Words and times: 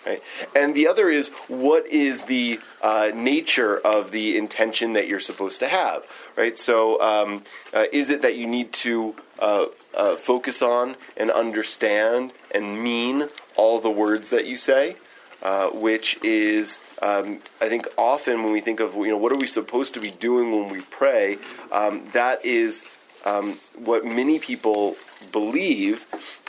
Right? 0.07 0.23
And 0.57 0.75
the 0.75 0.87
other 0.87 1.11
is 1.11 1.29
what 1.49 1.87
is 1.87 2.23
the 2.23 2.61
uh, 2.81 3.11
nature 3.15 3.77
of 3.79 4.11
the 4.11 4.39
intention 4.39 4.95
that 4.95 5.09
you're 5.09 5.21
supposed 5.21 5.61
to 5.61 5.69
have, 5.69 6.05
right? 6.35 6.57
So, 6.57 7.01
um, 7.03 7.43
uh, 7.75 7.85
is 7.93 8.09
it 8.09 8.23
that 8.23 8.37
you 8.37 8.47
need 8.47 8.73
to 8.75 9.15
uh, 9.39 9.67
uh 9.95 10.17
focus 10.17 10.63
on 10.63 10.97
and 11.17 11.31
understand 11.31 12.33
and 12.53 12.81
mean 12.81 13.29
all 13.57 13.81
the 13.81 13.91
words 13.91 14.31
that 14.31 14.47
you 14.47 14.57
say? 14.57 14.97
Uh, 15.41 15.69
which 15.69 16.19
is, 16.25 16.81
um, 17.01 17.39
I 17.61 17.69
think, 17.69 17.87
often 17.97 18.43
when 18.43 18.53
we 18.53 18.61
think 18.61 18.81
of, 18.81 18.95
you 18.97 19.07
know, 19.07 19.17
what 19.17 19.31
are 19.31 19.37
we 19.37 19.47
supposed 19.47 19.95
to 19.95 20.01
be 20.01 20.11
doing 20.11 20.51
when 20.51 20.69
we 20.69 20.81
pray, 20.81 21.39
um, 21.71 22.03
that 22.11 22.45
is 22.45 22.83
um, 23.25 23.57
what 23.77 24.05
many 24.05 24.41
people 24.41 24.97
believe 25.33 26.07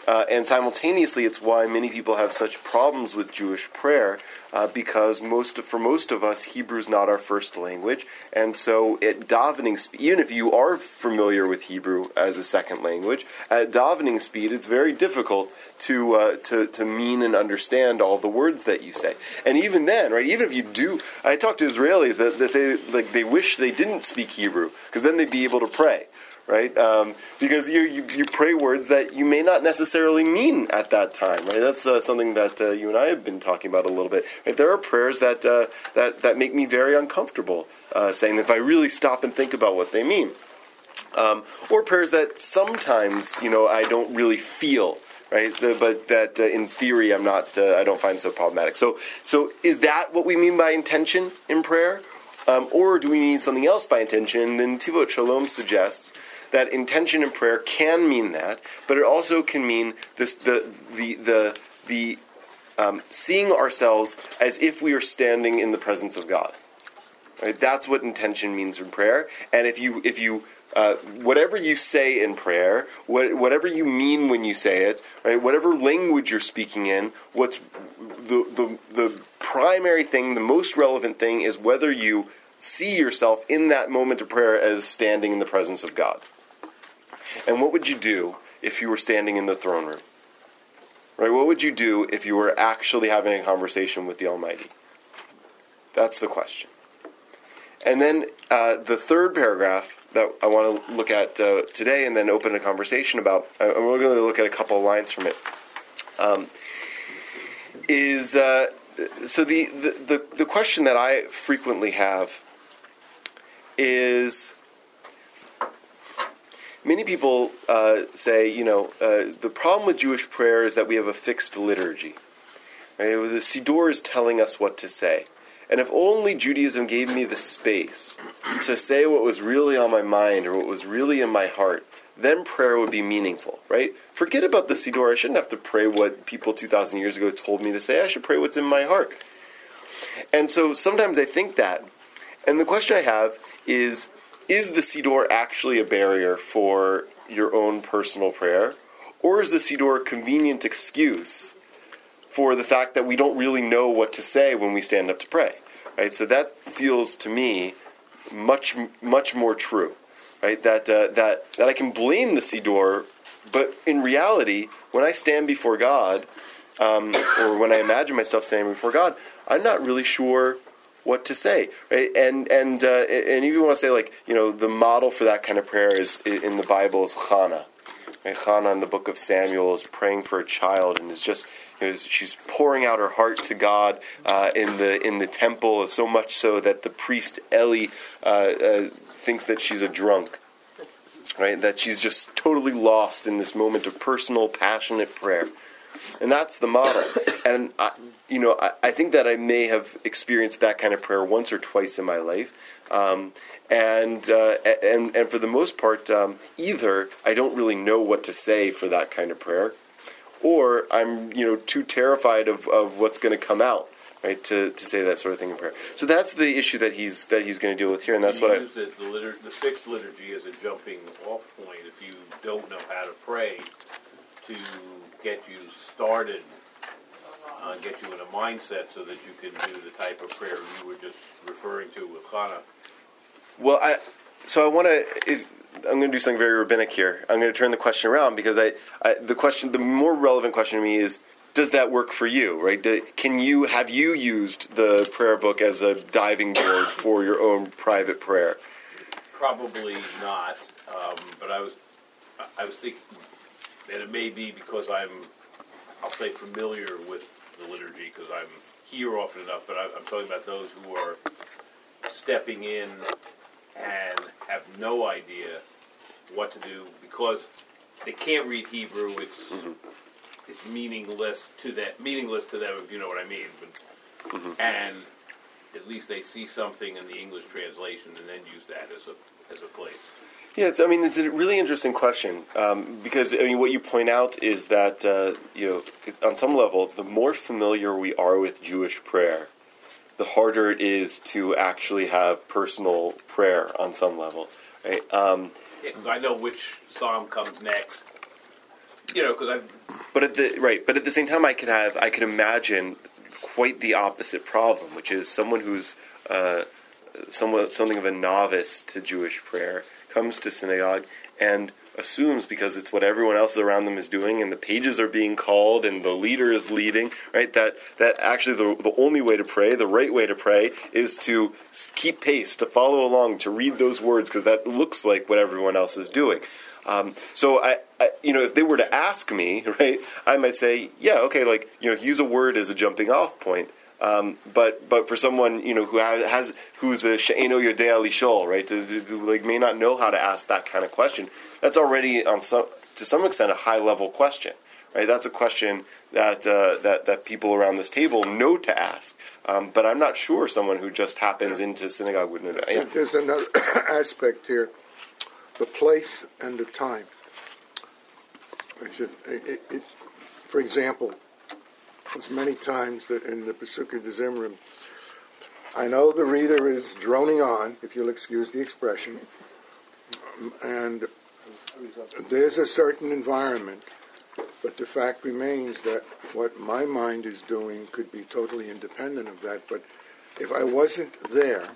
uh, 0.09 0.25
and 0.31 0.47
simultaneously, 0.47 1.25
it's 1.25 1.39
why 1.39 1.67
many 1.67 1.87
people 1.87 2.15
have 2.15 2.33
such 2.33 2.63
problems 2.63 3.13
with 3.13 3.31
Jewish 3.31 3.71
prayer, 3.73 4.17
uh, 4.51 4.65
because 4.65 5.21
most 5.21 5.59
for 5.59 5.77
most 5.77 6.11
of 6.11 6.23
us, 6.23 6.43
Hebrew 6.55 6.79
is 6.79 6.89
not 6.89 7.09
our 7.09 7.19
first 7.19 7.55
language, 7.55 8.07
and 8.33 8.57
so 8.57 8.95
at 9.03 9.27
davening 9.27 9.77
even 9.99 10.19
if 10.19 10.31
you 10.31 10.51
are 10.51 10.77
familiar 10.77 11.47
with 11.47 11.63
Hebrew 11.63 12.05
as 12.17 12.37
a 12.37 12.43
second 12.43 12.81
language, 12.81 13.27
at 13.51 13.71
davening 13.71 14.19
speed, 14.19 14.51
it's 14.51 14.65
very 14.65 14.93
difficult 14.93 15.53
to 15.79 16.15
uh, 16.15 16.35
to 16.37 16.65
to 16.65 16.85
mean 16.85 17.21
and 17.21 17.35
understand 17.35 18.01
all 18.01 18.17
the 18.17 18.27
words 18.27 18.63
that 18.63 18.81
you 18.81 18.93
say. 18.93 19.13
And 19.45 19.59
even 19.59 19.85
then, 19.85 20.11
right? 20.11 20.25
Even 20.25 20.47
if 20.47 20.53
you 20.53 20.63
do, 20.63 21.01
I 21.23 21.35
talk 21.35 21.59
to 21.59 21.67
Israelis 21.67 22.17
that 22.17 22.39
they 22.39 22.47
say 22.47 22.77
like 22.91 23.11
they 23.11 23.23
wish 23.23 23.57
they 23.57 23.69
didn't 23.69 24.05
speak 24.05 24.29
Hebrew 24.29 24.71
because 24.87 25.03
then 25.03 25.17
they'd 25.17 25.29
be 25.29 25.43
able 25.43 25.59
to 25.59 25.67
pray 25.67 26.07
right? 26.49 26.75
Um, 26.77 27.13
because 27.39 27.69
you, 27.69 27.81
you, 27.81 28.05
you 28.15 28.25
pray 28.25 28.53
words 28.53 28.87
that 28.87 29.13
you 29.13 29.23
may 29.23 29.41
not 29.41 29.61
necessarily 29.63 30.23
mean 30.23 30.67
at 30.71 30.89
that 30.89 31.13
time, 31.13 31.45
right? 31.45 31.59
That's 31.59 31.85
uh, 31.85 32.01
something 32.01 32.33
that 32.33 32.59
uh, 32.59 32.71
you 32.71 32.89
and 32.89 32.97
I 32.97 33.05
have 33.05 33.23
been 33.23 33.39
talking 33.39 33.69
about 33.69 33.85
a 33.85 33.89
little 33.89 34.09
bit. 34.09 34.25
Right? 34.45 34.57
There 34.57 34.71
are 34.71 34.77
prayers 34.77 35.19
that 35.19 35.45
uh, 35.45 35.67
that 35.93 36.21
that 36.23 36.37
make 36.37 36.53
me 36.53 36.65
very 36.65 36.95
uncomfortable, 36.95 37.67
uh, 37.93 38.11
saying 38.11 38.37
that 38.37 38.43
if 38.43 38.51
I 38.51 38.55
really 38.55 38.89
stop 38.89 39.23
and 39.23 39.33
think 39.33 39.53
about 39.53 39.75
what 39.75 39.91
they 39.91 40.03
mean, 40.03 40.31
um, 41.15 41.43
or 41.69 41.83
prayers 41.83 42.11
that 42.11 42.39
sometimes 42.39 43.37
you 43.41 43.49
know 43.49 43.67
I 43.67 43.83
don't 43.83 44.13
really 44.13 44.37
feel. 44.37 44.97
Right, 45.31 45.53
the, 45.53 45.77
but 45.79 46.07
that 46.07 46.39
uh, 46.39 46.45
in 46.45 46.67
theory 46.67 47.13
I'm 47.13 47.23
not, 47.23 47.55
uh, 47.55 47.75
I 47.75 47.83
don't 47.83 48.01
find 48.01 48.19
so 48.19 48.31
problematic. 48.31 48.75
So, 48.75 48.97
so 49.23 49.51
is 49.61 49.77
that 49.81 50.11
what 50.11 50.25
we 50.25 50.35
mean 50.35 50.57
by 50.57 50.71
intention 50.71 51.29
in 51.47 51.61
prayer, 51.61 52.01
um, 52.47 52.67
or 52.71 52.97
do 52.97 53.11
we 53.11 53.19
mean 53.19 53.39
something 53.39 53.67
else 53.67 53.85
by 53.85 53.99
intention? 53.99 54.57
Netivot 54.57 55.11
Shalom 55.11 55.47
suggests 55.47 56.11
that 56.51 56.71
intention 56.71 57.23
in 57.23 57.31
prayer 57.31 57.59
can 57.59 58.07
mean 58.09 58.31
that, 58.31 58.61
but 58.87 58.97
it 58.97 59.03
also 59.03 59.41
can 59.41 59.65
mean 59.65 59.93
this, 60.17 60.33
the 60.35 60.65
the 60.95 61.15
the 61.15 61.59
the 61.87 62.17
um, 62.77 63.01
seeing 63.09 63.51
ourselves 63.51 64.15
as 64.39 64.57
if 64.59 64.81
we 64.81 64.93
are 64.93 65.01
standing 65.01 65.59
in 65.59 65.71
the 65.71 65.77
presence 65.77 66.15
of 66.15 66.27
God. 66.27 66.53
Right? 67.41 67.57
That's 67.57 67.87
what 67.87 68.03
intention 68.03 68.55
means 68.55 68.79
in 68.79 68.89
prayer. 68.89 69.27
And 69.53 69.67
if 69.67 69.79
you 69.79 70.01
if 70.03 70.19
you 70.19 70.43
uh, 70.75 70.95
whatever 70.95 71.57
you 71.57 71.75
say 71.75 72.23
in 72.23 72.35
prayer, 72.35 72.87
what, 73.07 73.35
whatever 73.35 73.67
you 73.67 73.83
mean 73.85 74.29
when 74.29 74.43
you 74.43 74.53
say 74.53 74.83
it, 74.83 75.01
right? 75.23 75.41
Whatever 75.41 75.75
language 75.75 76.29
you're 76.29 76.39
speaking 76.39 76.85
in, 76.85 77.11
what's 77.33 77.59
the, 77.99 78.45
the 78.53 78.77
the 78.93 79.21
primary 79.39 80.03
thing, 80.03 80.35
the 80.35 80.41
most 80.41 80.77
relevant 80.77 81.17
thing 81.17 81.41
is 81.41 81.57
whether 81.57 81.91
you 81.91 82.27
see 82.59 82.97
yourself 82.97 83.43
in 83.49 83.69
that 83.69 83.89
moment 83.89 84.21
of 84.21 84.29
prayer 84.29 84.59
as 84.59 84.83
standing 84.83 85.31
in 85.31 85.39
the 85.39 85.45
presence 85.45 85.83
of 85.83 85.95
God. 85.95 86.21
And 87.47 87.61
what 87.61 87.71
would 87.71 87.87
you 87.87 87.97
do 87.97 88.35
if 88.61 88.81
you 88.81 88.89
were 88.89 88.97
standing 88.97 89.37
in 89.37 89.45
the 89.45 89.55
throne 89.55 89.85
room? 89.85 90.01
Right? 91.17 91.31
What 91.31 91.47
would 91.47 91.61
you 91.61 91.71
do 91.71 92.05
if 92.11 92.25
you 92.25 92.35
were 92.35 92.57
actually 92.57 93.09
having 93.09 93.39
a 93.39 93.43
conversation 93.43 94.05
with 94.05 94.19
the 94.19 94.27
Almighty? 94.27 94.67
That's 95.93 96.19
the 96.19 96.27
question. 96.27 96.69
And 97.85 98.01
then 98.01 98.25
uh, 98.49 98.77
the 98.77 98.97
third 98.97 99.35
paragraph 99.35 100.05
that 100.13 100.33
I 100.41 100.47
want 100.47 100.85
to 100.85 100.93
look 100.93 101.11
at 101.11 101.39
uh, 101.39 101.63
today 101.73 102.05
and 102.05 102.15
then 102.15 102.29
open 102.29 102.55
a 102.55 102.59
conversation 102.59 103.19
about, 103.19 103.47
uh, 103.59 103.73
we're 103.75 103.99
going 103.99 104.15
to 104.15 104.21
look 104.21 104.39
at 104.39 104.45
a 104.45 104.49
couple 104.49 104.77
of 104.77 104.83
lines 104.83 105.11
from 105.11 105.27
it. 105.27 105.35
Um, 106.17 106.47
is 107.87 108.35
uh, 108.35 108.67
so 109.25 109.43
the, 109.43 109.65
the, 109.65 109.91
the, 110.07 110.37
the 110.37 110.45
question 110.45 110.83
that 110.85 110.97
I 110.97 111.23
frequently 111.23 111.91
have 111.91 112.43
is 113.77 114.51
many 116.83 117.03
people 117.03 117.51
uh, 117.67 118.01
say, 118.13 118.51
you 118.51 118.63
know, 118.63 118.91
uh, 119.01 119.33
the 119.41 119.51
problem 119.53 119.87
with 119.87 119.97
Jewish 119.97 120.29
prayer 120.29 120.65
is 120.65 120.75
that 120.75 120.87
we 120.87 120.95
have 120.95 121.07
a 121.07 121.13
fixed 121.13 121.57
liturgy. 121.57 122.15
Right? 122.97 123.15
The 123.15 123.39
Siddur 123.39 123.89
is 123.89 124.01
telling 124.01 124.41
us 124.41 124.59
what 124.59 124.77
to 124.79 124.89
say. 124.89 125.25
And 125.69 125.79
if 125.79 125.89
only 125.91 126.33
Judaism 126.33 126.87
gave 126.87 127.13
me 127.13 127.25
the 127.25 127.35
space 127.35 128.17
to 128.63 128.75
say 128.75 129.05
what 129.05 129.21
was 129.21 129.39
really 129.39 129.77
on 129.77 129.91
my 129.91 130.01
mind 130.01 130.47
or 130.47 130.57
what 130.57 130.65
was 130.65 130.85
really 130.85 131.21
in 131.21 131.29
my 131.29 131.47
heart, 131.47 131.85
then 132.17 132.43
prayer 132.43 132.77
would 132.77 132.91
be 132.91 133.03
meaningful, 133.03 133.59
right? 133.69 133.93
Forget 134.11 134.43
about 134.43 134.67
the 134.67 134.73
Siddur. 134.73 135.11
I 135.11 135.15
shouldn't 135.15 135.37
have 135.37 135.49
to 135.49 135.57
pray 135.57 135.87
what 135.87 136.25
people 136.25 136.53
2,000 136.53 136.99
years 136.99 137.17
ago 137.17 137.29
told 137.29 137.61
me 137.61 137.71
to 137.71 137.79
say. 137.79 138.03
I 138.03 138.07
should 138.07 138.23
pray 138.23 138.37
what's 138.37 138.57
in 138.57 138.65
my 138.65 138.83
heart. 138.83 139.11
And 140.33 140.49
so 140.49 140.73
sometimes 140.73 141.17
I 141.17 141.25
think 141.25 141.55
that. 141.55 141.85
And 142.47 142.59
the 142.59 142.65
question 142.65 142.97
I 142.97 143.01
have 143.01 143.37
is 143.67 144.09
Is 144.49 144.71
the 144.71 144.81
Siddur 144.81 145.25
actually 145.29 145.79
a 145.79 145.85
barrier 145.85 146.35
for 146.35 147.05
your 147.29 147.55
own 147.55 147.81
personal 147.81 148.31
prayer? 148.31 148.73
Or 149.21 149.41
is 149.41 149.51
the 149.51 149.57
Siddur 149.57 150.01
a 150.01 150.03
convenient 150.03 150.65
excuse 150.65 151.55
for 152.27 152.55
the 152.55 152.63
fact 152.63 152.95
that 152.95 153.05
we 153.05 153.15
don't 153.15 153.37
really 153.37 153.61
know 153.61 153.89
what 153.89 154.11
to 154.13 154.23
say 154.23 154.55
when 154.55 154.73
we 154.73 154.81
stand 154.81 155.09
up 155.09 155.19
to 155.19 155.27
pray? 155.27 155.55
Right? 155.97 156.13
So 156.13 156.25
that 156.25 156.57
feels 156.57 157.15
to 157.17 157.29
me 157.29 157.75
much, 158.31 158.75
much 159.01 159.35
more 159.35 159.55
true 159.55 159.93
right? 160.41 160.61
That 160.63 160.89
uh, 160.89 161.07
that 161.13 161.53
that 161.53 161.67
I 161.67 161.73
can 161.73 161.91
blame 161.91 162.35
the 162.35 162.41
Siddur, 162.41 163.05
but 163.51 163.73
in 163.85 164.01
reality, 164.01 164.67
when 164.91 165.03
I 165.03 165.11
stand 165.11 165.47
before 165.47 165.77
God, 165.77 166.25
um, 166.79 167.13
or 167.39 167.57
when 167.57 167.71
I 167.71 167.77
imagine 167.77 168.15
myself 168.15 168.43
standing 168.43 168.73
before 168.73 168.91
God, 168.91 169.15
I'm 169.47 169.63
not 169.63 169.83
really 169.83 170.03
sure 170.03 170.57
what 171.09 171.25
to 171.25 171.35
say, 171.35 171.69
right? 171.89 172.15
And 172.15 172.49
and 172.51 172.83
uh, 172.83 173.05
and 173.09 173.43
even 173.43 173.63
want 173.63 173.73
to 173.73 173.81
say 173.81 173.89
like 173.89 174.13
you 174.27 174.35
know 174.35 174.51
the 174.51 174.69
model 174.69 175.09
for 175.09 175.23
that 175.23 175.41
kind 175.43 175.57
of 175.57 175.65
prayer 175.65 175.89
is 175.89 176.21
in 176.21 176.55
the 176.57 176.63
Bible 176.63 177.03
is 177.03 177.15
Hannah. 177.29 177.65
Right? 178.23 178.37
Hannah 178.37 178.71
in 178.71 178.79
the 178.79 178.85
book 178.85 179.07
of 179.07 179.17
Samuel 179.17 179.73
is 179.73 179.83
praying 179.83 180.23
for 180.23 180.39
a 180.39 180.45
child 180.45 180.99
and 180.99 181.09
is 181.09 181.23
just 181.23 181.47
you 181.81 181.87
know, 181.87 181.95
she's 181.95 182.35
pouring 182.47 182.85
out 182.85 182.99
her 182.99 183.09
heart 183.09 183.41
to 183.43 183.55
God 183.55 183.99
uh, 184.25 184.51
in 184.55 184.77
the 184.77 185.05
in 185.05 185.17
the 185.17 185.27
temple 185.27 185.87
so 185.87 186.07
much 186.07 186.35
so 186.35 186.59
that 186.59 186.83
the 186.83 186.89
priest 186.89 187.39
Eli 187.51 187.87
uh, 188.23 188.27
uh 188.27 188.89
thinks 189.07 189.45
that 189.45 189.59
she's 189.59 189.81
a 189.81 189.89
drunk, 189.89 190.39
right? 191.39 191.59
That 191.59 191.79
she's 191.79 191.99
just 191.99 192.35
totally 192.35 192.71
lost 192.71 193.25
in 193.25 193.37
this 193.37 193.55
moment 193.55 193.87
of 193.87 193.99
personal, 193.99 194.47
passionate 194.47 195.13
prayer. 195.15 195.49
And 196.21 196.31
that's 196.31 196.59
the 196.59 196.67
model. 196.67 197.03
And, 197.45 197.71
I, 197.79 197.91
you 198.27 198.39
know, 198.39 198.57
I, 198.59 198.71
I, 198.83 198.91
think 198.91 199.13
that 199.13 199.27
I 199.27 199.35
may 199.35 199.67
have 199.67 199.97
experienced 200.03 200.59
that 200.59 200.77
kind 200.77 200.93
of 200.93 201.01
prayer 201.01 201.23
once 201.23 201.51
or 201.51 201.57
twice 201.57 201.97
in 201.97 202.05
my 202.05 202.17
life. 202.17 202.53
Um, 202.91 203.33
and, 203.69 204.29
uh, 204.29 204.55
and, 204.83 205.15
and 205.15 205.29
for 205.29 205.39
the 205.39 205.47
most 205.47 205.77
part, 205.77 206.09
um, 206.09 206.35
either 206.57 207.09
I 207.25 207.33
don't 207.33 207.55
really 207.55 207.75
know 207.75 208.01
what 208.01 208.23
to 208.25 208.33
say 208.33 208.71
for 208.71 208.87
that 208.89 209.09
kind 209.09 209.31
of 209.31 209.39
prayer, 209.39 209.73
or 210.43 210.85
I'm, 210.91 211.31
you 211.33 211.45
know, 211.45 211.55
too 211.55 211.83
terrified 211.83 212.47
of, 212.47 212.67
of 212.67 212.99
what's 212.99 213.19
going 213.19 213.37
to 213.37 213.43
come 213.43 213.61
out 213.61 213.89
right? 214.23 214.43
To, 214.45 214.71
to 214.71 214.85
say 214.85 215.03
that 215.03 215.19
sort 215.19 215.33
of 215.33 215.39
thing 215.39 215.49
in 215.49 215.55
prayer. 215.55 215.73
So 215.95 216.05
that's 216.05 216.33
the 216.33 216.57
issue 216.57 216.77
that 216.79 216.93
he's 216.93 217.25
that 217.25 217.43
he's 217.43 217.59
going 217.59 217.75
to 217.75 217.81
deal 217.81 217.91
with 217.91 218.03
here, 218.03 218.15
and 218.15 218.23
that's 218.23 218.41
what 218.41 218.51
I. 218.51 218.59
The, 218.59 218.91
the, 218.99 219.05
liter, 219.05 219.35
the 219.43 219.49
fixed 219.49 219.87
liturgy 219.87 220.33
as 220.33 220.45
a 220.45 220.51
jumping 220.51 220.99
off 221.25 221.49
point. 221.57 221.79
If 221.87 222.01
you 222.05 222.15
don't 222.43 222.69
know 222.69 222.79
how 222.89 223.05
to 223.05 223.13
pray, 223.25 223.59
to 224.47 224.55
get 225.23 225.43
you 225.49 225.69
started, 225.69 226.41
uh, 227.61 227.75
get 227.77 228.01
you 228.01 228.13
in 228.13 228.19
a 228.19 228.25
mindset 228.25 228.91
so 228.91 229.03
that 229.03 229.17
you 229.25 229.33
can 229.39 229.51
do 229.67 229.81
the 229.81 229.91
type 229.91 230.21
of 230.21 230.29
prayer 230.29 230.57
you 230.81 230.87
were 230.87 230.95
just 230.95 231.17
referring 231.47 231.89
to 231.91 232.07
with 232.07 232.25
Hannah. 232.25 232.59
Well, 233.57 233.79
I 233.81 233.97
so 234.45 234.65
I 234.65 234.73
want 234.73 234.87
to. 234.87 235.45
I'm 235.75 235.99
going 235.99 236.01
to 236.01 236.07
do 236.07 236.19
something 236.19 236.39
very 236.39 236.57
rabbinic 236.57 236.91
here. 236.91 237.25
I'm 237.29 237.39
going 237.39 237.53
to 237.53 237.57
turn 237.57 237.71
the 237.71 237.77
question 237.77 238.09
around 238.09 238.35
because 238.35 238.57
I, 238.57 238.73
I 239.01 239.13
the 239.13 239.35
question, 239.35 239.71
the 239.71 239.79
more 239.79 240.13
relevant 240.13 240.53
question 240.53 240.79
to 240.79 240.83
me 240.83 240.95
is 240.95 241.19
does 241.53 241.71
that 241.71 241.91
work 241.91 242.11
for 242.11 242.27
you 242.27 242.61
right 242.61 242.85
can 243.15 243.39
you 243.39 243.63
have 243.63 243.89
you 243.89 244.13
used 244.13 244.75
the 244.75 245.09
prayer 245.11 245.35
book 245.35 245.61
as 245.61 245.81
a 245.81 245.95
diving 245.95 246.53
board 246.53 246.87
for 246.87 247.23
your 247.23 247.41
own 247.41 247.67
private 247.71 248.19
prayer 248.19 248.57
probably 249.33 249.95
not 250.21 250.57
um, 250.87 251.15
but 251.39 251.51
i 251.51 251.59
was 251.59 251.73
i 252.57 252.63
was 252.63 252.75
thinking 252.75 253.01
that 253.89 254.01
it 254.01 254.11
may 254.11 254.29
be 254.29 254.51
because 254.51 254.89
i'm 254.89 255.09
i'll 256.03 256.11
say 256.11 256.29
familiar 256.29 256.97
with 257.09 257.41
the 257.59 257.71
liturgy 257.71 258.11
because 258.13 258.29
i'm 258.33 258.47
here 258.85 259.17
often 259.17 259.41
enough 259.43 259.61
but 259.67 259.75
i'm 259.77 260.03
talking 260.05 260.27
about 260.27 260.45
those 260.45 260.69
who 260.71 260.95
are 260.95 261.17
stepping 262.07 262.63
in 262.63 262.89
and 263.75 264.19
have 264.47 264.63
no 264.79 265.07
idea 265.07 265.59
what 266.33 266.51
to 266.51 266.59
do 266.59 266.85
because 267.01 267.47
they 268.05 268.11
can't 268.11 268.47
read 268.47 268.65
hebrew 268.67 269.09
it's 269.17 269.49
mm-hmm 269.51 269.71
it's 270.49 270.67
meaningless 270.67 271.49
to 271.59 271.71
that 271.73 271.99
meaningless 271.99 272.45
to 272.45 272.57
them 272.57 272.73
if 272.83 272.91
you 272.91 272.97
know 272.99 273.07
what 273.07 273.23
I 273.23 273.27
mean. 273.29 273.47
But, 273.59 274.31
mm-hmm. 274.33 274.59
And 274.59 274.95
at 275.75 275.87
least 275.87 276.07
they 276.07 276.21
see 276.21 276.47
something 276.47 276.97
in 276.97 277.07
the 277.07 277.15
English 277.15 277.45
translation 277.45 278.11
and 278.17 278.27
then 278.27 278.39
use 278.53 278.65
that 278.67 278.89
as 278.95 279.07
a 279.07 279.53
as 279.53 279.61
a 279.61 279.67
place. 279.67 280.15
Yeah, 280.59 280.67
it's, 280.67 280.81
I 280.81 280.87
mean, 280.87 281.05
it's 281.05 281.17
a 281.17 281.31
really 281.31 281.57
interesting 281.57 281.93
question 281.93 282.43
um, 282.53 282.99
because 283.01 283.33
I 283.33 283.37
mean, 283.37 283.59
what 283.59 283.71
you 283.71 283.79
point 283.79 284.09
out 284.09 284.43
is 284.43 284.67
that 284.67 285.05
uh, 285.05 285.39
you 285.55 285.69
know, 285.69 286.27
on 286.27 286.35
some 286.35 286.53
level, 286.53 286.91
the 286.97 287.03
more 287.05 287.33
familiar 287.33 287.95
we 287.95 288.13
are 288.15 288.37
with 288.37 288.61
Jewish 288.61 289.01
prayer, 289.05 289.47
the 290.17 290.25
harder 290.25 290.69
it 290.69 290.81
is 290.81 291.19
to 291.31 291.55
actually 291.55 292.07
have 292.07 292.45
personal 292.49 293.13
prayer 293.29 293.69
on 293.79 293.93
some 293.93 294.19
level. 294.19 294.49
Right? 294.83 295.01
Um, 295.13 295.51
yeah, 295.81 295.91
I 296.05 296.19
know 296.19 296.35
which 296.35 296.77
psalm 296.89 297.27
comes 297.27 297.61
next. 297.61 298.03
You 299.15 299.23
know, 299.23 299.31
because 299.31 299.47
I've 299.47 299.71
but 300.13 300.25
at 300.25 300.35
the 300.35 300.57
right, 300.59 300.85
but 300.85 300.97
at 300.97 301.05
the 301.05 301.11
same 301.11 301.25
time, 301.25 301.45
I 301.45 301.53
could 301.53 301.69
have 301.69 301.95
I 301.95 302.09
could 302.09 302.23
imagine 302.23 302.97
quite 303.41 303.79
the 303.79 303.93
opposite 303.93 304.43
problem, 304.43 304.93
which 304.93 305.09
is 305.09 305.29
someone 305.29 305.61
who's 305.61 305.95
uh, 306.29 306.63
somewhat 307.29 307.71
something 307.71 307.97
of 307.97 308.03
a 308.03 308.11
novice 308.11 308.81
to 308.87 308.99
Jewish 308.99 309.41
prayer 309.41 309.85
comes 310.09 310.39
to 310.39 310.51
synagogue 310.51 311.05
and 311.39 311.71
assumes 311.97 312.45
because 312.45 312.77
it's 312.77 312.93
what 312.93 313.03
everyone 313.03 313.35
else 313.35 313.57
around 313.57 313.83
them 313.85 313.97
is 313.97 314.07
doing 314.07 314.41
and 314.41 314.51
the 314.51 314.57
pages 314.57 314.99
are 314.99 315.07
being 315.07 315.35
called 315.35 315.83
and 315.83 316.03
the 316.03 316.11
leader 316.11 316.51
is 316.51 316.71
leading 316.71 317.11
right 317.33 317.51
that 317.53 317.75
that 317.97 318.17
actually 318.19 318.55
the, 318.55 318.81
the 318.81 318.93
only 318.97 319.19
way 319.19 319.35
to 319.35 319.43
pray 319.43 319.75
the 319.75 319.87
right 319.87 320.13
way 320.13 320.25
to 320.25 320.35
pray 320.35 320.71
is 320.93 321.17
to 321.17 321.53
keep 321.95 322.21
pace 322.21 322.55
to 322.55 322.65
follow 322.65 323.05
along 323.05 323.37
to 323.37 323.49
read 323.49 323.77
those 323.77 324.01
words 324.01 324.29
because 324.29 324.45
that 324.45 324.65
looks 324.65 325.03
like 325.03 325.27
what 325.27 325.37
everyone 325.37 325.75
else 325.75 325.97
is 325.97 326.09
doing 326.09 326.39
um, 326.85 327.15
so 327.35 327.61
I, 327.61 327.77
I, 327.99 328.09
you 328.23 328.33
know, 328.33 328.41
if 328.41 328.55
they 328.55 328.63
were 328.63 328.77
to 328.77 328.95
ask 328.95 329.31
me, 329.31 329.63
right, 329.79 329.99
I 330.25 330.37
might 330.37 330.55
say, 330.55 330.89
yeah, 330.99 331.19
okay, 331.19 331.43
like 331.43 331.69
you 331.79 331.93
know, 331.93 332.01
use 332.01 332.19
a 332.19 332.23
word 332.23 332.57
as 332.57 332.69
a 332.69 332.75
jumping 332.75 333.11
off 333.11 333.39
point. 333.39 333.69
Um, 334.01 334.37
but 334.53 334.87
but 334.87 335.09
for 335.09 335.17
someone 335.17 335.65
you 335.65 335.73
know 335.73 335.85
who 335.85 335.97
has, 335.97 336.53
who's 336.79 337.03
a 337.03 337.17
she'eno 337.17 337.59
yodea 337.59 338.01
lishol, 338.01 338.47
right, 338.47 338.67
who 338.67 339.29
like 339.29 339.43
may 339.43 339.59
not 339.59 339.77
know 339.77 339.97
how 339.97 340.09
to 340.09 340.19
ask 340.19 340.47
that 340.47 340.65
kind 340.65 340.85
of 340.85 340.91
question, 340.91 341.29
that's 341.61 341.75
already 341.75 342.25
on 342.25 342.39
some 342.39 342.65
to 342.95 343.05
some 343.05 343.25
extent 343.25 343.51
a 343.51 343.55
high 343.55 343.79
level 343.79 344.09
question, 344.09 344.53
right? 344.95 345.05
That's 345.07 345.25
a 345.25 345.29
question 345.29 345.83
that 346.13 346.47
uh, 346.47 346.77
that 346.81 347.05
that 347.07 347.25
people 347.25 347.53
around 347.53 347.75
this 347.75 347.89
table 347.89 348.23
know 348.23 348.57
to 348.57 348.79
ask. 348.79 349.17
Um, 349.45 349.71
but 349.73 349.85
I'm 349.85 349.99
not 349.99 350.15
sure 350.15 350.47
someone 350.47 350.77
who 350.77 350.89
just 350.89 351.19
happens 351.19 351.59
into 351.59 351.89
synagogue 351.89 352.31
would 352.31 352.43
know 352.43 352.53
that. 352.53 352.71
Yeah. 352.71 352.85
There's 352.85 353.15
another 353.15 353.45
aspect 353.89 354.47
here 354.47 354.69
the 355.57 355.65
place 355.65 356.25
and 356.39 356.57
the 356.57 356.65
time. 356.65 357.05
It, 358.81 359.09
it, 359.27 359.61
it, 359.69 359.83
for 360.47 360.61
example, 360.61 361.13
there's 362.13 362.29
many 362.29 362.55
times 362.55 363.07
that 363.07 363.23
in 363.23 363.45
the 363.45 363.53
Pesukei 363.53 364.01
D'Zimra, 364.03 364.51
I 365.75 365.87
know 365.87 366.11
the 366.11 366.25
reader 366.25 366.67
is 366.67 366.93
droning 366.95 367.41
on, 367.41 367.77
if 367.83 367.95
you'll 367.95 368.09
excuse 368.09 368.51
the 368.51 368.59
expression, 368.59 369.19
and 370.63 371.07
there's 372.29 372.57
a 372.57 372.65
certain 372.65 373.11
environment, 373.11 373.83
but 374.63 374.77
the 374.77 374.85
fact 374.85 375.23
remains 375.23 375.81
that 375.81 376.03
what 376.33 376.59
my 376.59 376.85
mind 376.85 377.25
is 377.25 377.41
doing 377.43 377.87
could 377.91 378.11
be 378.11 378.21
totally 378.23 378.69
independent 378.69 379.27
of 379.27 379.41
that. 379.41 379.67
But 379.67 379.83
if 380.39 380.51
I 380.51 380.63
wasn't 380.63 381.13
there 381.31 381.69